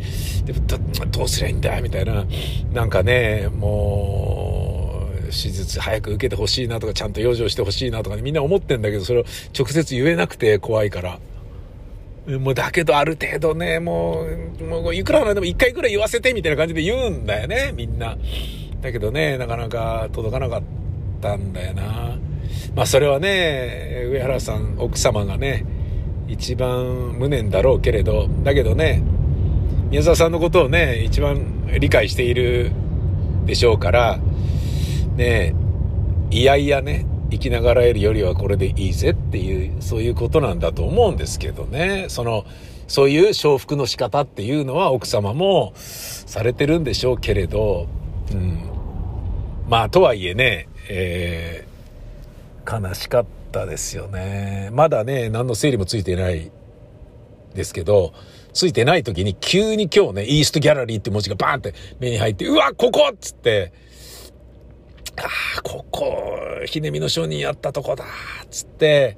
[0.43, 0.77] でど
[1.11, 1.79] どうすりゃいいんだ？
[1.81, 2.25] みたいな。
[2.73, 9.25] なんかね、もう、手術早く受けてほしいなとか、ちゃんと養生してほしいなとか、ね、みんな思ってんだけど、それを
[9.57, 11.19] 直接言えなくて怖いから。
[12.27, 14.25] もうだけどある程度ね、も
[14.59, 18.17] う、もういくらなんでも一回ぐらい言わせてみたいな感じで言うんだよね、みんな。
[18.81, 20.63] だけどね、なかなか届かなかっ
[21.21, 22.17] たんだよな。
[22.75, 25.65] まあそれはね、上原さん、奥様がね、
[26.27, 29.03] 一番無念だろうけれど、だけどね、
[29.89, 32.71] 宮沢さんのことをね、一番理解している
[33.45, 34.19] でしょうから、
[35.15, 35.53] ね、
[36.31, 42.05] いやいやね、生きながらえるよりはこれでいいぜっていう、そういうことなんだと思うんですけどね。
[42.09, 42.45] その、
[42.87, 47.87] そういう承服の仕方っていうのは奥様もされてるんでしょうけれど、
[48.31, 48.59] うん。
[49.67, 54.69] まあ、とはいえね、えー、悲しかったですよね。
[54.71, 56.51] まだね、何の整理もついてない
[57.55, 58.13] ですけど、
[58.53, 63.73] ついてない時に急に今日ね、イーストギャラリーって文字がバーンって目に入って、うわ、ここっつって、
[65.17, 68.05] ああ、ここ、ひねみの商人やったとこだ
[68.49, 69.17] つって、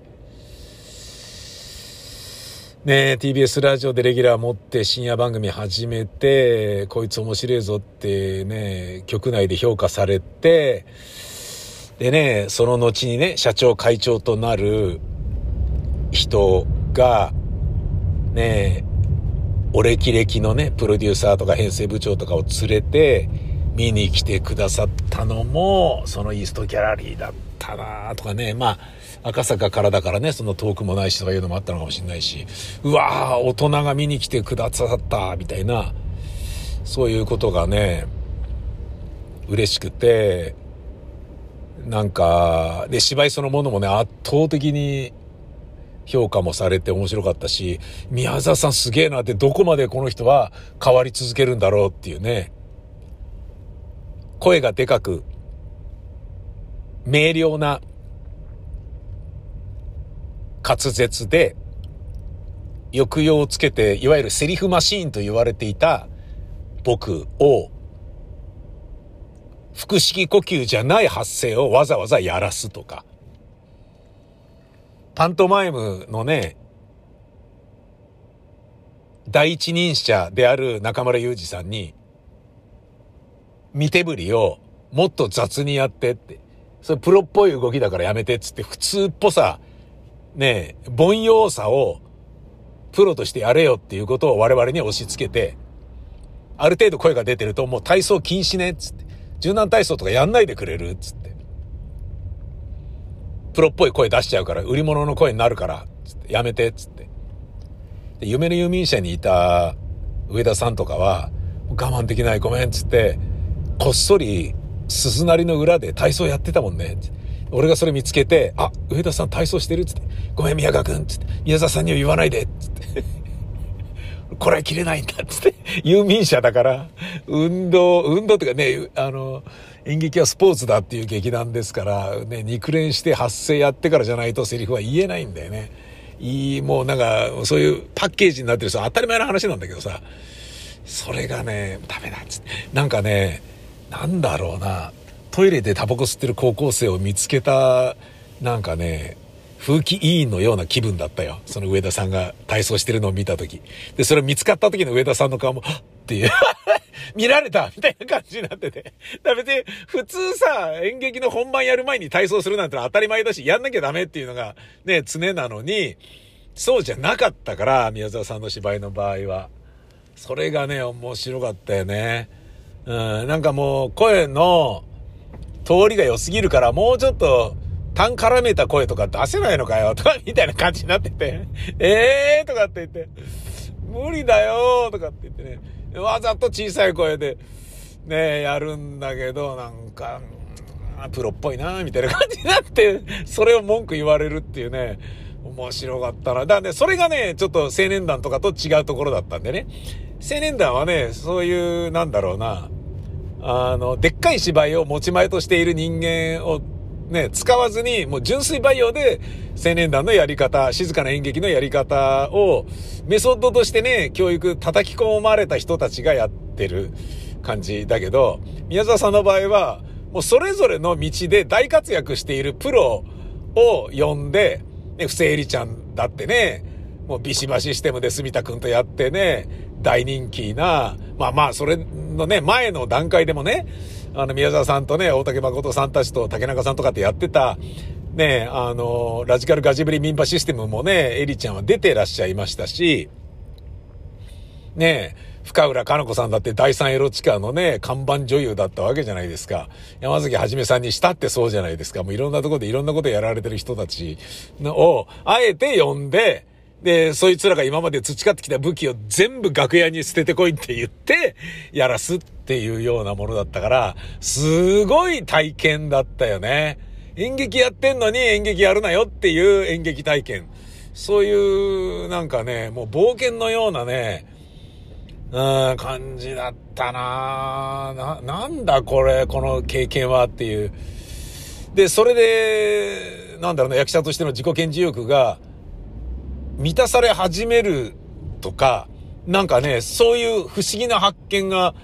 [2.86, 10.86] ね TBS ラジオでレギュラー持って深夜番組始めて、こいつ面白いぞってね、局内で評価されて、
[12.00, 15.02] でね、その後にね、社長会長となる
[16.12, 17.34] 人が、
[18.34, 18.86] ね、
[19.74, 23.30] お歴々のね、プロデューサーとか編成部長とかを連れて、
[23.78, 28.80] 見に来てくださったのも、そのイーストギャラリーだったなとかね、ま
[29.22, 32.48] あ、赤坂からだからね、その遠くもないしとかいうのもあったのかもしれないし、
[32.82, 35.94] うわー、大人が見に来てくださった、みたいな、
[36.86, 38.08] そういうことがね、
[39.48, 40.56] 嬉しくて、
[41.86, 45.14] なんか、で、芝居そのものもね、圧倒的に
[46.08, 50.52] 評価もされて面白かったし、宮沢さんすげえなって、どこまでこの人は
[50.84, 52.52] 変わり続けるんだろうっていうね、
[54.40, 55.24] 声がでかく、
[57.06, 57.82] 明瞭な
[60.64, 61.56] 滑舌で、
[62.94, 66.08] 抑揚をつけて、いわゆるセリフマシーンと言われていた
[66.84, 67.70] 僕を、
[69.76, 73.06] 腹式呼吸じゃない発声をわざわざやらすとか、
[75.16, 76.58] パントマイムのね、
[79.30, 81.94] 第一人者である中村祐二さんに、
[83.74, 84.60] 見てぶりを
[84.92, 86.40] もっと雑にやってって。
[86.82, 89.60] それプロっぽい動きだからやめてっつって普通っぽさ、
[90.36, 92.00] ねえ、凡庸さを
[92.92, 95.58] プロとしてやれよっていうことを我々に押し付けて、
[96.58, 99.06] ある程度声が出てるともう体操禁止ねっつって。
[99.40, 101.36] 柔軟体操とかやんないでくれるっつって。
[103.54, 107.10] プロっぽい声出しちゃうから、売り物の声になるから、つって、やめてっつって。
[108.20, 109.76] で、夢の遊民者にいた
[110.30, 111.32] 上田さんとかは、
[111.70, 113.20] 我慢できないごめんっつって、
[113.80, 114.56] こっそり
[114.88, 116.98] 鈴なりの裏で体操やってたもんね。
[117.52, 120.02] 俺がそれ見つけて、あ、上田さん体操してるっつって、
[120.36, 123.04] ごめん宮川くんっつって、宮沢さんには言わないでつって。
[124.40, 126.90] これは切れないんだっつって、遊民者だから、
[127.28, 129.44] 運動、運動っていうかね、あの、
[129.86, 135.72] 演劇はスポーツだっていう劇団ですから、ね、肉練して発声やってからじゃないとセリフは言えないんだよね。
[136.20, 140.02] いい、もうなんか、そういうパッケージになってる人当たり前の話なんだけどさ、
[140.86, 142.50] それがね、ダメだっつって。
[142.74, 143.42] なんかね、
[143.90, 144.92] なんだろうな、
[145.32, 147.96] トイレでタバコ吸ってる高校生を見つけた、
[148.42, 149.18] なんかね、
[149.60, 151.40] 風紀委員のような気分だったよ。
[151.46, 153.62] その上田さんが体操してるのを見た時。
[153.96, 156.30] で、それ見つかった時の上田さんの顔も、っていう
[157.16, 158.94] 見られたみたいな感じになってて。
[159.24, 165.98] だ別に、普通さ、演劇の本番やる前に体操するなんてのは当たり前だし、やんなきゃダメっていうのがね、常なのに、
[166.56, 169.50] そうじゃなかったから、宮沢さんの芝居の場合は。
[170.16, 172.30] それがね、面白かったよね。
[172.88, 174.86] うん、なんかもう声の
[175.66, 177.58] 通りが良すぎるから、もうちょっと、
[177.94, 181.48] 単絡めた声とか出せないのかよ、とか、みたいな感じになってて、
[181.80, 183.10] えーとかって言って、
[183.86, 185.60] 無理だよとかって言ってね、
[186.00, 187.38] わざと小さい声で、
[188.06, 190.22] ね、やるんだけど、なんか、
[191.12, 194.98] プロっぽいな、みたいな感じになって、それを文句言われるっていうね、
[195.44, 196.46] 面白かったな。
[196.46, 199.68] だね、それがね、ちょっと青年団とかと違うところだったんでね。
[200.22, 202.70] 青年団はね、そういう、なんだろうな、
[203.50, 206.60] あの、でっかい芝居を持ち前としている人間を
[207.10, 209.22] ね、使わずに、もう純粋培養で
[209.66, 212.66] 青年団のやり方、静かな演劇のやり方を
[213.06, 216.92] メソッドとしてね、教育叩き込まれた人たちがやってる
[217.42, 219.82] 感じだけど、宮沢さんの場合は、
[220.12, 223.06] もうそれぞれの道で大活躍しているプロ
[223.56, 224.62] を呼んで、
[224.98, 226.66] ね、不正理ちゃんだってね、
[227.08, 233.68] もうビシバシステムで住田くんとやってね、大人気な、まあまあ、それのね、前の段階でもね、
[234.14, 237.58] あの、宮沢さんとね、大竹誠さんたちと竹中さんとかってやってた、
[238.14, 243.10] ね、あの、ラジカルガジブリ民派システムもね、エリちゃんは出てらっしゃいましたし、
[244.76, 249.70] ね、深浦かな子さんだって第三エロチカのね、看板女優だったわけじゃないですか。
[250.02, 252.04] 山崎はじめさんにしたってそうじゃないですか。
[252.04, 254.18] もういろんなところでいろんなことやられてる人たち
[254.62, 256.46] を、あえて呼んで、
[256.82, 261.36] で、そいつらが今まで培ってきた武器を全部楽屋に捨ててこいって言って、
[261.72, 266.78] やらすっていうようなものだったから、すごい体験だったよね。
[267.16, 270.48] 演劇やってんのに演劇やるなよっていう演劇体験。
[270.94, 274.26] そういう、なんかね、もう冒険のようなね、
[275.32, 280.72] うん、感じだったなな、なんだこれ、この経験はっていう。
[281.74, 285.40] で、それで、なんだろうな、役者としての自己顕示欲が
[286.58, 287.94] 満たされ始める
[288.42, 288.88] とか、
[289.28, 291.76] なんかね、そういう不思議な発見が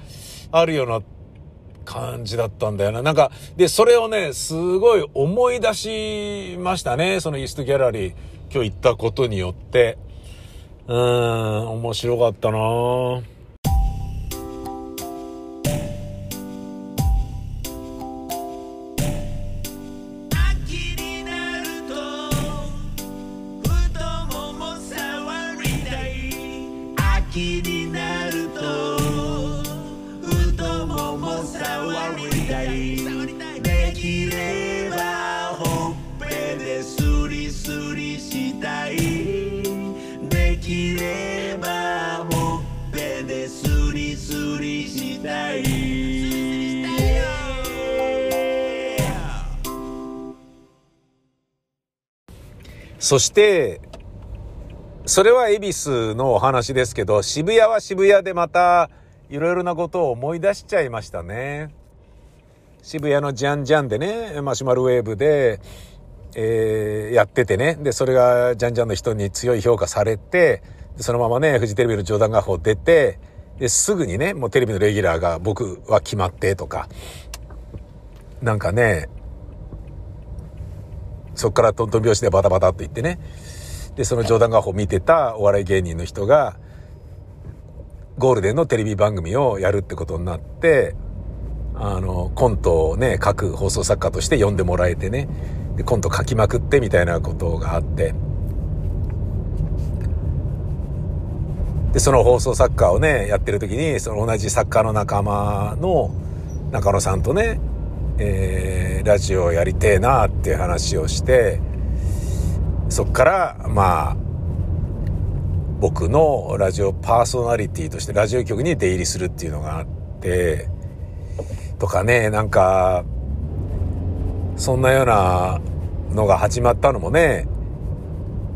[0.51, 1.01] あるような
[1.85, 3.03] 感じだったんだよな。
[3.03, 7.19] なんか、で、それをね、すごい思い出しましたね。
[7.19, 8.13] そのイーストギャラリー、
[8.51, 9.97] 今日行ったことによって。
[10.87, 13.23] うーん、面白かったなぁ
[53.03, 53.81] そして、
[55.05, 58.89] それは恵比寿のお話ですけど、渋谷は渋谷でまた、
[59.29, 61.75] いろいろなことを思い出しちゃいましたね。
[62.81, 65.59] 渋谷のジャンジャンでね、マシュマロウェーブで、
[66.37, 67.75] えーやっててね。
[67.75, 70.63] で、それがジャンジャンの人に強い評価されて、
[70.95, 73.19] そのままね、フジテレビの冗談画報出て、
[73.59, 76.87] で、すぐにね、もうテレビのレギュラーが僕は決まってとか、
[78.41, 79.09] なんかね、
[81.35, 83.19] そっからトントン拍子でバタバタって言ってね。
[83.95, 86.57] で、その冗談画報見てたお笑い芸人の人が、
[88.17, 90.95] ゴールデンのテレビ番組をやるってことになって、
[91.75, 95.27] あの、コントをね、書く放送作家として呼んでもらえてね、
[95.75, 98.13] で、コント書きまくってみたいなことがあって、
[101.93, 106.11] で、その放送作家をね、やってる時に、その同じ作家の仲間の
[106.71, 107.59] 中野さんとね、
[108.17, 111.59] えーラジオやりてえなっていう話をして、
[112.87, 114.17] そっから、まあ、
[115.79, 119.85] 僕のラジオパーソナリティとしてラジオ局に出入りするっていうのがあっ
[120.21, 120.69] て、
[121.79, 123.03] とかね、なんか、
[124.55, 125.59] そんなような
[126.11, 127.45] のが始まったのもね、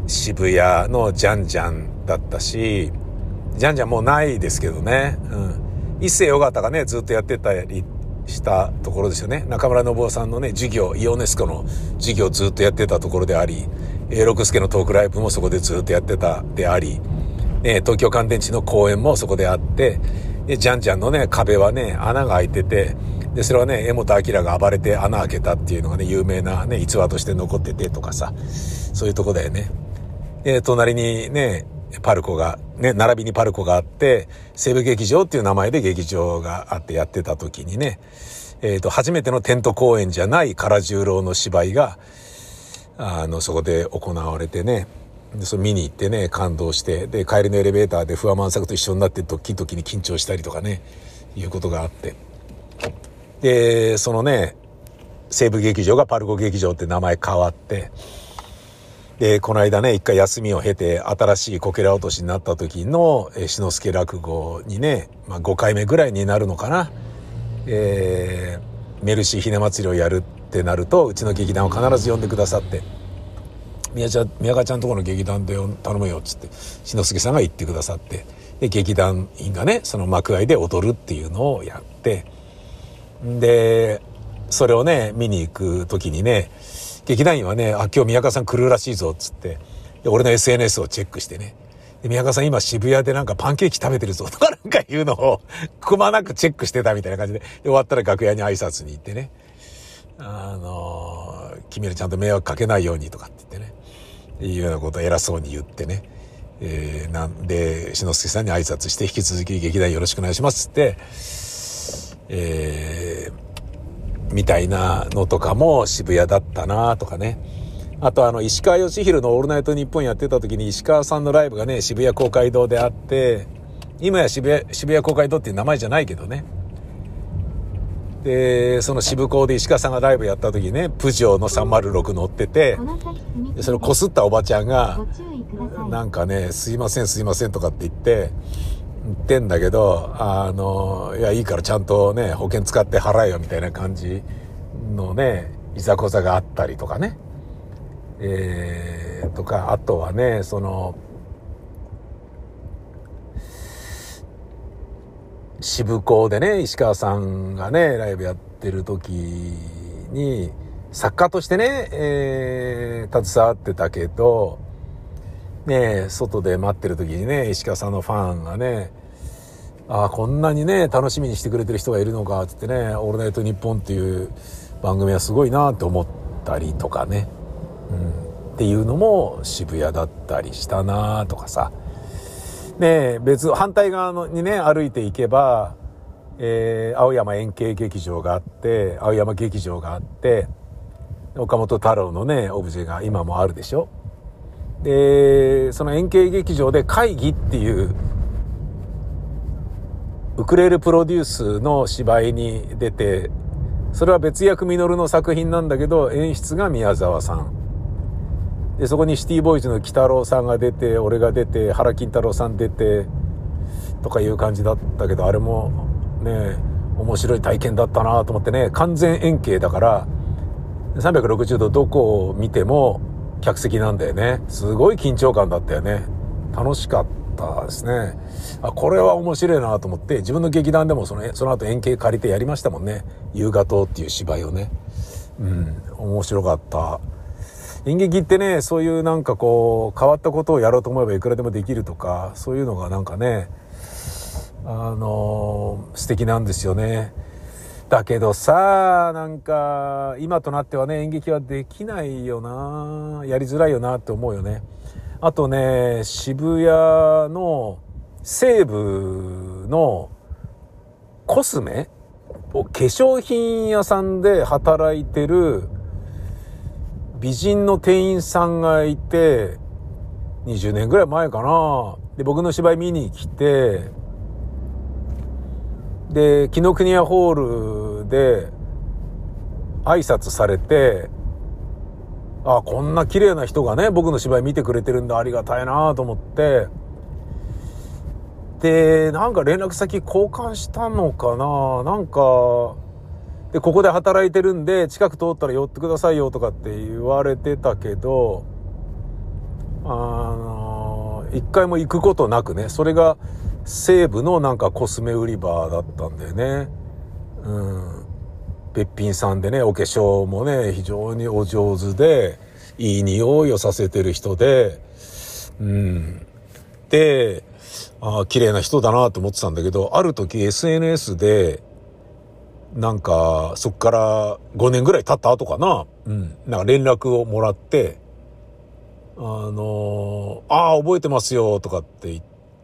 [0.07, 2.93] 渋谷のジャンジャンだったし、
[3.57, 5.17] ジャンジャンもうないですけどね。
[5.29, 5.61] うん。
[5.99, 7.83] 一世尾形がね、ずっとやってたり
[8.27, 9.45] したところですよね。
[9.49, 11.65] 中村信夫さんのね、授業、イオネスコの
[11.97, 13.65] 授業をずっとやってたところであり、
[14.09, 16.99] え六助のトークライブもそこでずっとやってたであり、
[17.63, 19.99] ね、東京乾電池の公演もそこであって、
[20.45, 22.95] で、ジャンジャンのね、壁はね、穴が開いてて、
[23.33, 28.33] で、それはね、江本明が暴れて穴開けたっていうのがね、有名なね、逸話として残っててとかさ、
[28.93, 29.69] そういうとこだよね。
[30.43, 31.65] で、隣にね、
[32.01, 37.99] パルコが、ね、並びにパルコがあって、西武劇場っていう名前で劇場があってやってた時にね、
[38.61, 41.99] えっ、と、初めてのテント公演じゃない唐十郎の芝居が、
[42.97, 44.87] あの、そこで行われてね、
[45.35, 50.81] で、それ見に行ってね、感動して、で、帰りのエレベーターで不破万作と一緒になってドッキドキに緊張したりとかね、
[51.35, 52.15] いうことがあって。
[53.41, 54.55] で、そのね、
[55.29, 57.91] 西武劇場がパルコ劇場って名前変わって、
[59.19, 66.91] で、この間ね、一回休みを経て、新しいこけら落としになった時の、えー、篠介落語にね、まあ5回目ぐらいになるのかな。
[67.65, 72.83] えー、メルシーひな祭りをやるってなると、うちの劇団を必ず呼んでくださって、
[73.95, 76.47] 宮ちゃん、宮川ちゃんとこの劇団で頼むよ、つって、
[76.83, 78.23] 篠介さんが言ってくださって、
[78.59, 82.25] で、劇団員がね、その幕間で踊るっていうのをやって、
[83.23, 83.99] で、
[84.51, 86.51] それをね、見に行く時にね、
[87.07, 89.59] 劇団員はね、あ、今日宮川さん来るらしいぞ、っつって、
[90.03, 91.55] で俺の SNS をチェックしてね、
[92.03, 95.41] で宮川さん今渋谷でなんかパンケーキ食べてるぞ、とか なんか言うのを、
[95.79, 99.31] くまなくチェックしてたみたいな感じで、で終わったら楽屋に挨拶に行ってね、
[100.19, 103.73] あの、君らちゃんと迷惑かけないようにとかって言ってね、
[104.41, 106.03] いうようなことを偉そうに言ってね、
[106.59, 110.97] えー、なんで、篠介さんに挨拶して、引き続き劇団よろしくお願いしますって、
[112.29, 113.46] えー、
[114.31, 117.39] みたいなのとかも渋谷だったなとかね。
[117.99, 123.47] あとあの、石川義弘のオールナイトニッポンやってた時に石川さんのライブがね、渋谷公会堂であって、
[123.99, 126.45] 今や渋谷、渋谷公会堂っていう名前じゃないけどね。
[128.23, 132.77] で、その渋港で石川さんがライブやった時ね、プジョーの306乗ってて、
[133.61, 134.99] それをこすったおばちゃんが、
[135.89, 138.31] なんかね、すいませんすいませんとかって言って、
[139.13, 144.21] ってんだけど、あの、いや、いいからちゃんとね、保険使って払えよみたいな感じ
[144.95, 147.17] のね、いざこざがあったりとかね。
[148.19, 150.97] えー、とか、あとはね、その、
[155.59, 160.51] 渋港でね、石川さんがね、ライブやってる時に、
[160.91, 164.59] 作家としてね、えー、携わってたけど、
[165.65, 168.91] ね、外で待ってる時にね、石川さんのファンがね、
[169.89, 174.29] ああ、こんなにね、楽しみにしてくれてる人がいるのか、つってね、オールナイトニッポンっていう
[174.81, 176.07] 番組はすごいなって思っ
[176.43, 177.27] たりとかね、
[177.89, 181.71] うん、っていうのも渋谷だったりしたなとかさ、
[182.79, 185.75] ね別、反対側のにね、歩いていけば、
[186.37, 190.47] えー、青山円形劇場があって、青山劇場があって、
[191.37, 193.87] 岡本太郎のね、オブジェが今もあるでしょ。
[194.83, 197.95] で、その円形劇場で会議っていう、
[200.37, 203.31] ウクレレプロデュースの芝居に出て、
[203.91, 208.77] それは別役実の作品なんだけど、演出が宮沢さん。
[208.77, 213.07] で、そこにシティボーイズの鬼太郎さんが出て、俺が出て、原金太郎さん出て、
[214.03, 215.71] とかいう感じだったけど、あれも
[216.21, 216.55] ね、
[216.99, 220.07] 面白い体験だったなと思ってね、完全円形だから、
[220.97, 223.01] 360度どこを見ても
[223.41, 224.43] 客席なんだよね。
[224.47, 226.03] すごい緊張感だったよね。
[226.55, 227.26] 楽しかった
[227.65, 228.17] ですね。
[228.61, 233.03] あ、これは面白いなと思って、自分の劇団でもその、その後円形借りてやりましたもんね。
[233.33, 234.71] 夕方っていう芝居をね。
[235.39, 236.99] うん、面白かった。
[237.85, 243.49] 演劇ってね、そういうなんかこう、変わったことをやろうと思えばいくらでもできるとか、そういうのがなんかね、
[244.65, 247.13] あのー、素敵なんですよね。
[247.87, 254.61] だけどさ、なんか、今となってはね、演劇はできないよなやりづらいよなって思うよね。
[255.19, 256.67] あとね、渋谷
[257.33, 257.79] の
[258.21, 260.11] 西部の
[261.25, 261.89] コスメ？
[262.53, 265.69] 化粧品屋さんで働いてる
[267.19, 269.57] 美人の店員さんがいて、
[270.45, 271.97] 20年ぐらい前かな。
[272.15, 273.89] で、僕の芝居見に来て、
[276.11, 278.51] で、紀ノ国屋ホールで
[279.83, 281.09] 挨拶されて、
[282.49, 286.67] あ、こんな綺麗な人がね、僕の芝居見てくれてるんだ、ありがたいなと思って、
[288.61, 292.77] で、なんか連絡先交換したのかななんか、
[293.51, 298.45] で、ここで働いてるんで、近く通ったら寄ってくださいよとかって言われてたけど、
[299.83, 303.17] あの、一回も行くことなくね、それが
[303.65, 306.69] 西部のなんかコスメ売り場だったんだよね。
[307.43, 307.96] うん。
[308.77, 312.37] べっぴんさんでね、お化粧もね、非常にお上手で、
[312.77, 314.79] いい匂いをさせてる人で、
[315.59, 316.27] うん。
[316.91, 317.43] で、
[318.01, 321.63] ああ、綺麗な人だなと思ってたんだけど、ある時 SNS で、
[322.75, 325.87] なんか、そっから5年ぐらい経った後かな。
[326.05, 326.37] うん。
[326.45, 327.97] なんか連絡をもらって、
[329.17, 332.23] あのああ、覚えてますよ、とかって言っ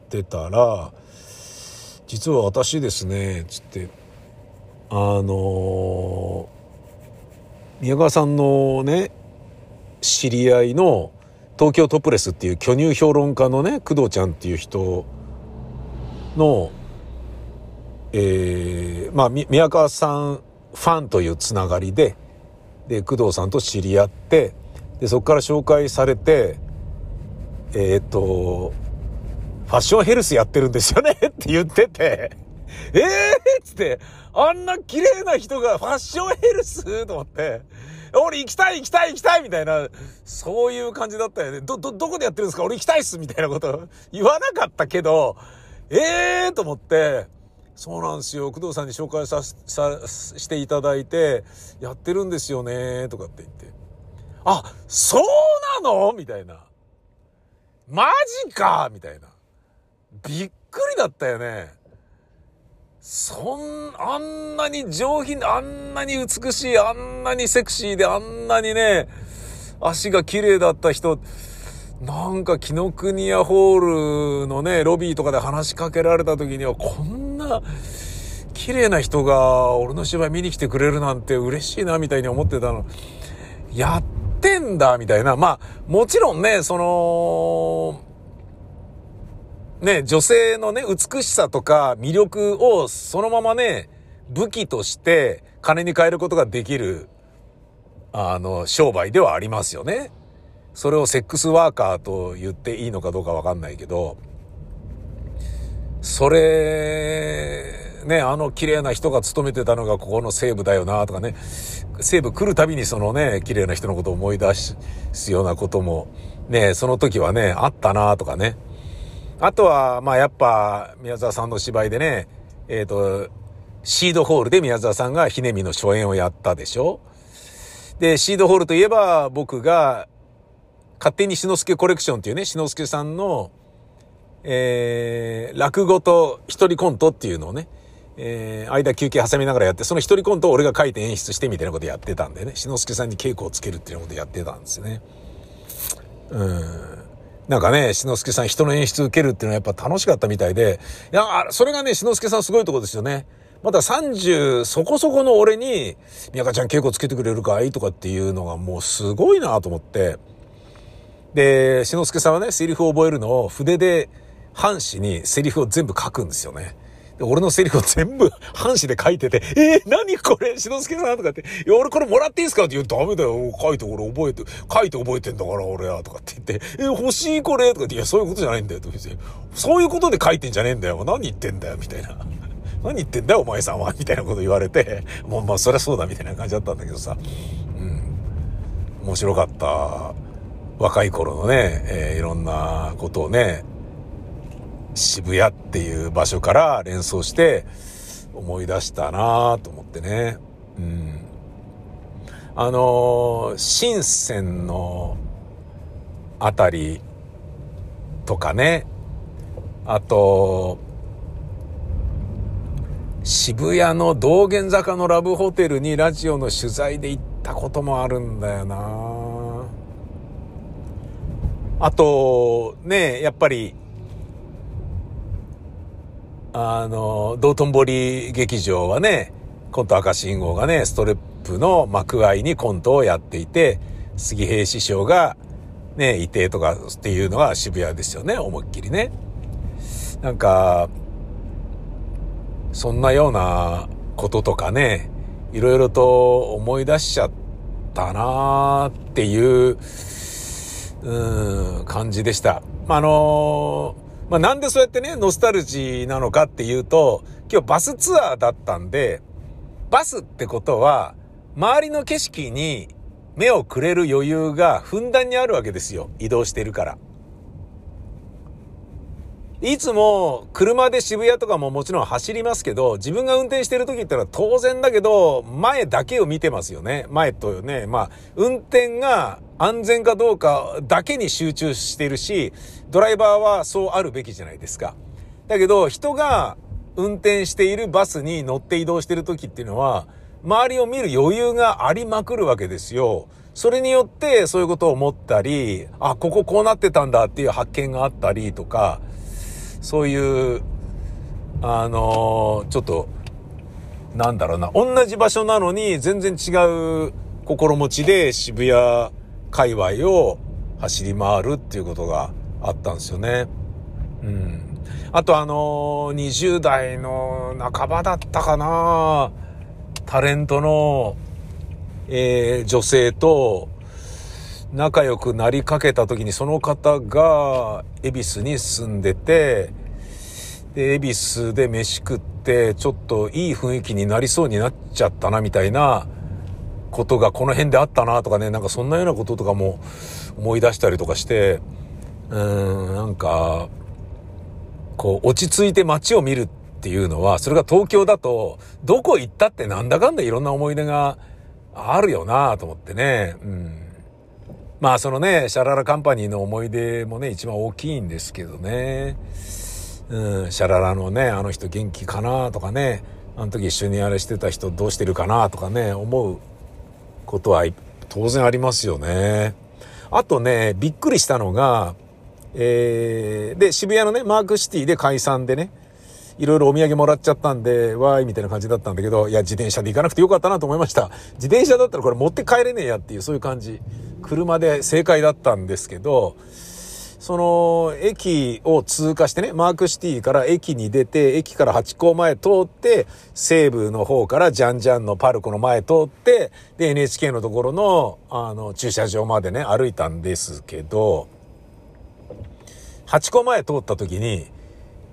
[0.10, 0.94] てたら、
[2.06, 4.03] 実は私ですね、つって、
[4.96, 6.48] あの
[7.82, 9.10] 宮川さんのね、
[10.02, 11.12] 知り合いの
[11.58, 15.06] 東京トップレスっていう巨乳評論家のね、工藤ちゃんっていう人
[16.38, 16.70] の、
[18.12, 22.16] えー、まあ、宮川さんファンというつながりで、
[22.88, 24.54] で、工藤さんと知り合って、
[25.00, 26.60] で、そこから紹介されて、
[27.74, 28.74] えっ、と、
[29.66, 32.43] ファッションヘルスやってるんですよねって言ってて、
[32.94, 34.00] ええー、つって、
[34.34, 37.06] あんな綺麗な人がファッションヘルス？
[37.06, 37.62] と思って、
[38.16, 39.88] 俺行きたい行きたい行きたいみたいな、
[40.24, 41.62] そういう感じだったよね。
[41.62, 42.64] ど、ど、どこでやってるんですか？
[42.64, 45.36] 俺行きたいっすみたいなこと言わなかったけど、
[45.90, 45.98] え
[46.46, 47.28] えー、と思って、
[47.76, 48.52] そうなんですよ。
[48.52, 51.44] 工藤さんに紹介さ、さ、していただいて、
[51.80, 53.74] やってるんですよね、とかって言って。
[54.46, 55.24] あ、そう
[55.84, 56.14] なの？
[56.14, 56.66] みたいな。
[57.90, 58.08] マ
[58.48, 58.90] ジか？
[58.94, 59.28] みたいな。
[60.28, 61.74] びっくりだったよね。
[63.06, 69.10] そん、あんなに上品、あんなに美しい、あんなにセクシーで、あんなにね、
[69.82, 71.20] 足が綺麗だった人、
[72.02, 77.62] なんか紀ノ国屋ホールのね、ロビーとかで話しかけられた時には、こんな
[78.54, 82.86] 綺麗な人が俺の芝居見に来てくれるなんて嬉しいな、みたいに思ってたの。
[83.74, 84.04] やっ
[84.40, 85.36] てんだ、みたいな。
[85.36, 88.13] まあ、もちろんね、その、
[89.84, 93.90] ね、女性のね、美しさとか魅力をそのままね、
[94.30, 97.10] 武器として金に変えることができる、
[98.14, 100.14] あの、商売ではありますよね。
[100.74, 104.16] それをセックスワーカーと言っていいのかどうかわかんないけど、
[106.02, 107.74] それ
[108.06, 111.36] ね、あの綺麗な人が勤めてたのがここの西部だよなとかね、
[112.00, 114.78] 西部来るたびにそのね、綺麗な人のことを思い出す
[115.30, 116.08] ようなことも、
[116.48, 118.56] ね、その時はね、あったなとかね。
[119.46, 122.30] あとは、まあやっぱ、宮沢さんの芝居でね、
[122.70, 123.30] えっ、ー、と、
[123.84, 127.02] シードホールで宮沢さんがひねみの初演をやったでしょ？
[128.00, 130.08] で、シードホールといえば僕が
[130.98, 133.52] 勝手に篠介コレクションっていうね、篠介さんの、
[134.46, 137.68] えー、落語と一人コントっていうのをね、
[138.16, 145.02] えー、間休憩挟みながらやって、その一人コントを俺が書いて演出してみたいなことやってたんでね、篠介さんに稽古をつけるっていうことやってたんですよね。
[146.30, 147.03] うん。
[147.48, 150.80] なんかね、篠介さん人の演出受けるっていうのはやっぱ楽しかったみたいで、
[151.12, 153.26] いや、それがね、志の輔さんすごいとこですよね。
[153.64, 155.98] まだ30そこそこの俺に、
[156.34, 160.18] 宮川ちゃん稽古つけてくれるかいとかっていうのがもうすごいなと思って、
[161.34, 164.10] で、志の輔さんはね、セリフを覚えるのを筆で、
[164.54, 166.76] 半紙にセリフを全部書くんですよね。
[167.26, 170.58] 俺のセリフを全部半紙で書いてて、えー、何これ？
[170.58, 172.66] 篠介さんとかって、いや、俺これもらっていいですか？
[172.66, 173.52] って言うダメだよ。
[173.60, 176.04] 書いて俺覚えて、書いて覚えてんだから俺は。
[176.04, 177.74] とかって言って、えー、欲しいこれ？
[177.74, 178.82] とかって、いや、そういうことじゃないんだよ。
[178.82, 181.04] とか言って、そういうことで書いてんじゃねえんだよ。
[181.06, 181.78] 何言ってんだよ。
[181.80, 182.18] みたいな。
[182.84, 183.94] 何言ってんだよ、お前さんは。
[183.98, 187.18] みたいなこと言われて、もうまあ、そりゃそうだ、みたいな感じだったんだけどさ。
[187.80, 188.02] うん。
[189.06, 190.14] 面白かった。
[190.80, 193.64] 若い頃のね、えー、いろんなことをね、
[194.96, 197.66] 渋谷っていう場所から連想して
[198.34, 200.38] 思い出したなと思ってね。
[200.78, 201.20] うん。
[202.56, 205.18] あのー、深センの
[206.40, 207.02] あたり
[208.26, 208.86] とかね、
[209.86, 210.78] あと、
[213.24, 218.76] 渋谷の道玄坂のラブホテルにラジオの取材で行ったこともあるんだよな
[221.80, 223.76] あと、ね、やっぱり、
[226.54, 229.34] あの、道頓堀劇場はね、
[229.72, 233.80] コント赤信号がね、ストレップの幕合にコントをやっていて、
[234.18, 235.36] 杉平師匠が
[235.98, 239.12] ね、いてとかっていうのが渋谷ですよね、思いっきりね。
[240.22, 240.90] なんか、
[242.72, 245.10] そんなようなこととかね、
[245.54, 247.32] いろいろと思い出しちゃっ
[247.96, 249.78] たなーっていう、
[251.02, 252.62] うん、感じでした。
[252.88, 253.96] まあの、
[254.34, 259.22] まあ、なんでそうやってね、ノスタルジーなのかっていうと、今日バスツアーだったんで、
[259.92, 261.14] バスってことは、
[261.56, 262.88] 周りの景色に
[263.36, 266.10] 目をくれる余裕がふんだんにあるわけですよ。
[266.18, 266.98] 移動してるから。
[269.62, 277.06] いつも車で渋谷とかももちろん走りますけど、自分が運転してる時ってのは当然だけど、前だけを見てますよね。
[277.10, 282.52] 前とね、まあ、運転が安全かどうかだけに集中してるし、
[282.94, 284.94] ドライバーはそうあるべきじゃないですか。
[285.48, 286.58] だけど、人が
[286.96, 290.06] 運転しているバスに乗って移動してる時っていうのは、
[290.44, 293.28] 周りを見る余裕がありまくるわけですよ。
[293.56, 299.02] それによってそういうことを思ったり、あ、こここうなってたんだっていう発見があったりとか、
[299.82, 300.62] そういう、
[301.64, 303.08] あのー、ちょっと、
[304.14, 307.14] なんだろうな、同じ場所なのに全然違う
[307.46, 309.12] 心持ちで渋谷
[309.50, 310.38] 界隈を
[310.80, 312.30] 走り回るっていうことが
[312.64, 313.48] あったんですよね。
[314.24, 314.60] うん。
[315.12, 319.32] あとあの、20代の半ばだったかな
[320.06, 321.16] タレントの、
[322.08, 323.70] えー、女性と
[324.74, 329.72] 仲良くなりかけた時にその方が恵比寿に住んでて、
[330.74, 336.08] で、恵比寿で飯食って、ちょっといい雰囲気になりそうになっちゃったな、みたいな
[336.90, 339.80] ことがこの辺であったな、とかね、なんかそんなようなこととかも
[340.38, 341.62] 思い出したりとかして、
[342.34, 343.70] うん、なんか、
[344.98, 346.48] こう、落ち着いて街を見るっ
[346.82, 351.20] ていうのは、それが東京だと、どこ行ったってなんだかんだいろんな思い出が
[351.76, 353.36] あるよなと思ってね。
[353.44, 353.80] うん。
[354.80, 359.16] まあそのね、シャララカンパニーの思い出もね、一番大きいんですけどね。
[360.10, 363.04] うん、シャララのね、あの人元気かなとかね、
[363.38, 366.40] あの時一緒にあれしてた人どうしてるかなとかね、思う
[367.28, 367.64] ことは
[368.10, 369.54] 当然ありますよね。
[370.12, 371.96] あとね、びっくりしたのが、
[372.56, 375.72] えー、で、渋谷のね、マークシティで解散でね、
[376.38, 381.12] いろいろお土産もらっちゃったんで、わーいみたいな感じだったんだけど、いや、自転車で行かなくてよかったなと思いました。
[381.36, 383.82] 自転車だったらこれ持って帰れねえやっていう、そういう感じ。
[384.22, 386.36] 車で正解だったんですけど、
[387.24, 401.30] その駅を通過してね、マークシティから駅に出て、駅から八甲前通って、西部の方からジャンジャンのパルコの前通って、で、NHK のところの、あの、駐車場までね、歩いたんですけど、
[403.14, 404.48] 八甲前通った時に、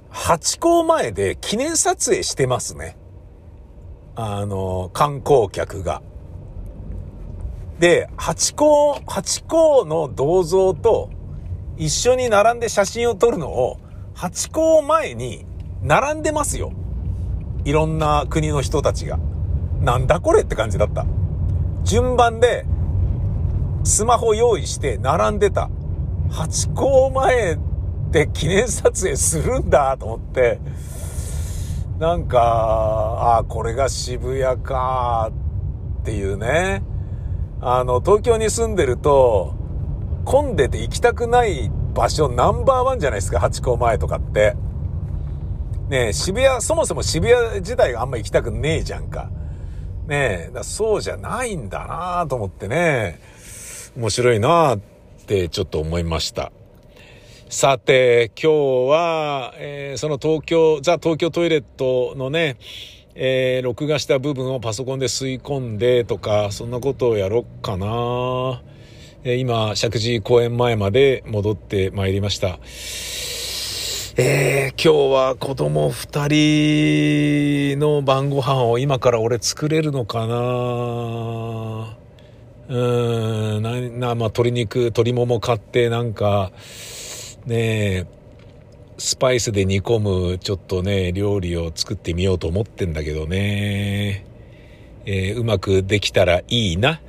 [0.08, 2.96] ハチ公前で記念撮影してますね。
[4.14, 6.00] あの、観光客が。
[7.78, 11.10] で、ハチ公、ハチ公の銅像と
[11.76, 13.76] 一緒に並んで写真を撮るのを、
[14.14, 15.44] ハチ公前に
[15.82, 16.72] 並んでますよ。
[17.66, 19.18] いろんな国の人たちが。
[19.82, 21.04] なんだこれって感じだった。
[21.84, 22.64] 順番で、
[23.84, 25.68] スマホ用意して並んでた。
[26.30, 27.10] ハチ公
[28.10, 30.60] 前で記念撮影するんだと思って、
[31.98, 35.30] なんか、ああ、これが渋谷か
[36.00, 36.82] っていうね。
[37.60, 39.54] あの、東京に住んでると、
[40.24, 44.56] 混んでて行きたくない場所ナンバーワンじゃないですか、ハチ公前とかって。
[45.88, 49.30] ね渋谷、そもそも渋谷自体があんま行きたくねえじゃんか。
[50.06, 53.20] ねえ、そうじゃないんだなと思ってね、
[53.96, 54.80] 面白いなっ
[55.26, 56.52] てちょっと思いました。
[57.52, 62.56] さて、今日は、えー、その東京、ザ・東京トイレットのね、
[63.16, 68.62] えー、録画した部分をパソコンで吸い込んでとか、そんなことをやろっかな。
[69.24, 72.60] えー、今、石神井公園前まで戻ってまいりました。
[74.16, 81.96] えー、今日は子供二人の晩ご飯を今から俺作れるのかな
[82.68, 86.52] うん、な、な、まあ、鶏肉、鶏もも買ってなんか、
[87.46, 88.06] ね
[89.00, 94.26] スパイスで煮込むちょっとね、料理を作ってみようと思ってんだけどね。
[95.06, 97.00] えー、うまくできたらいいな。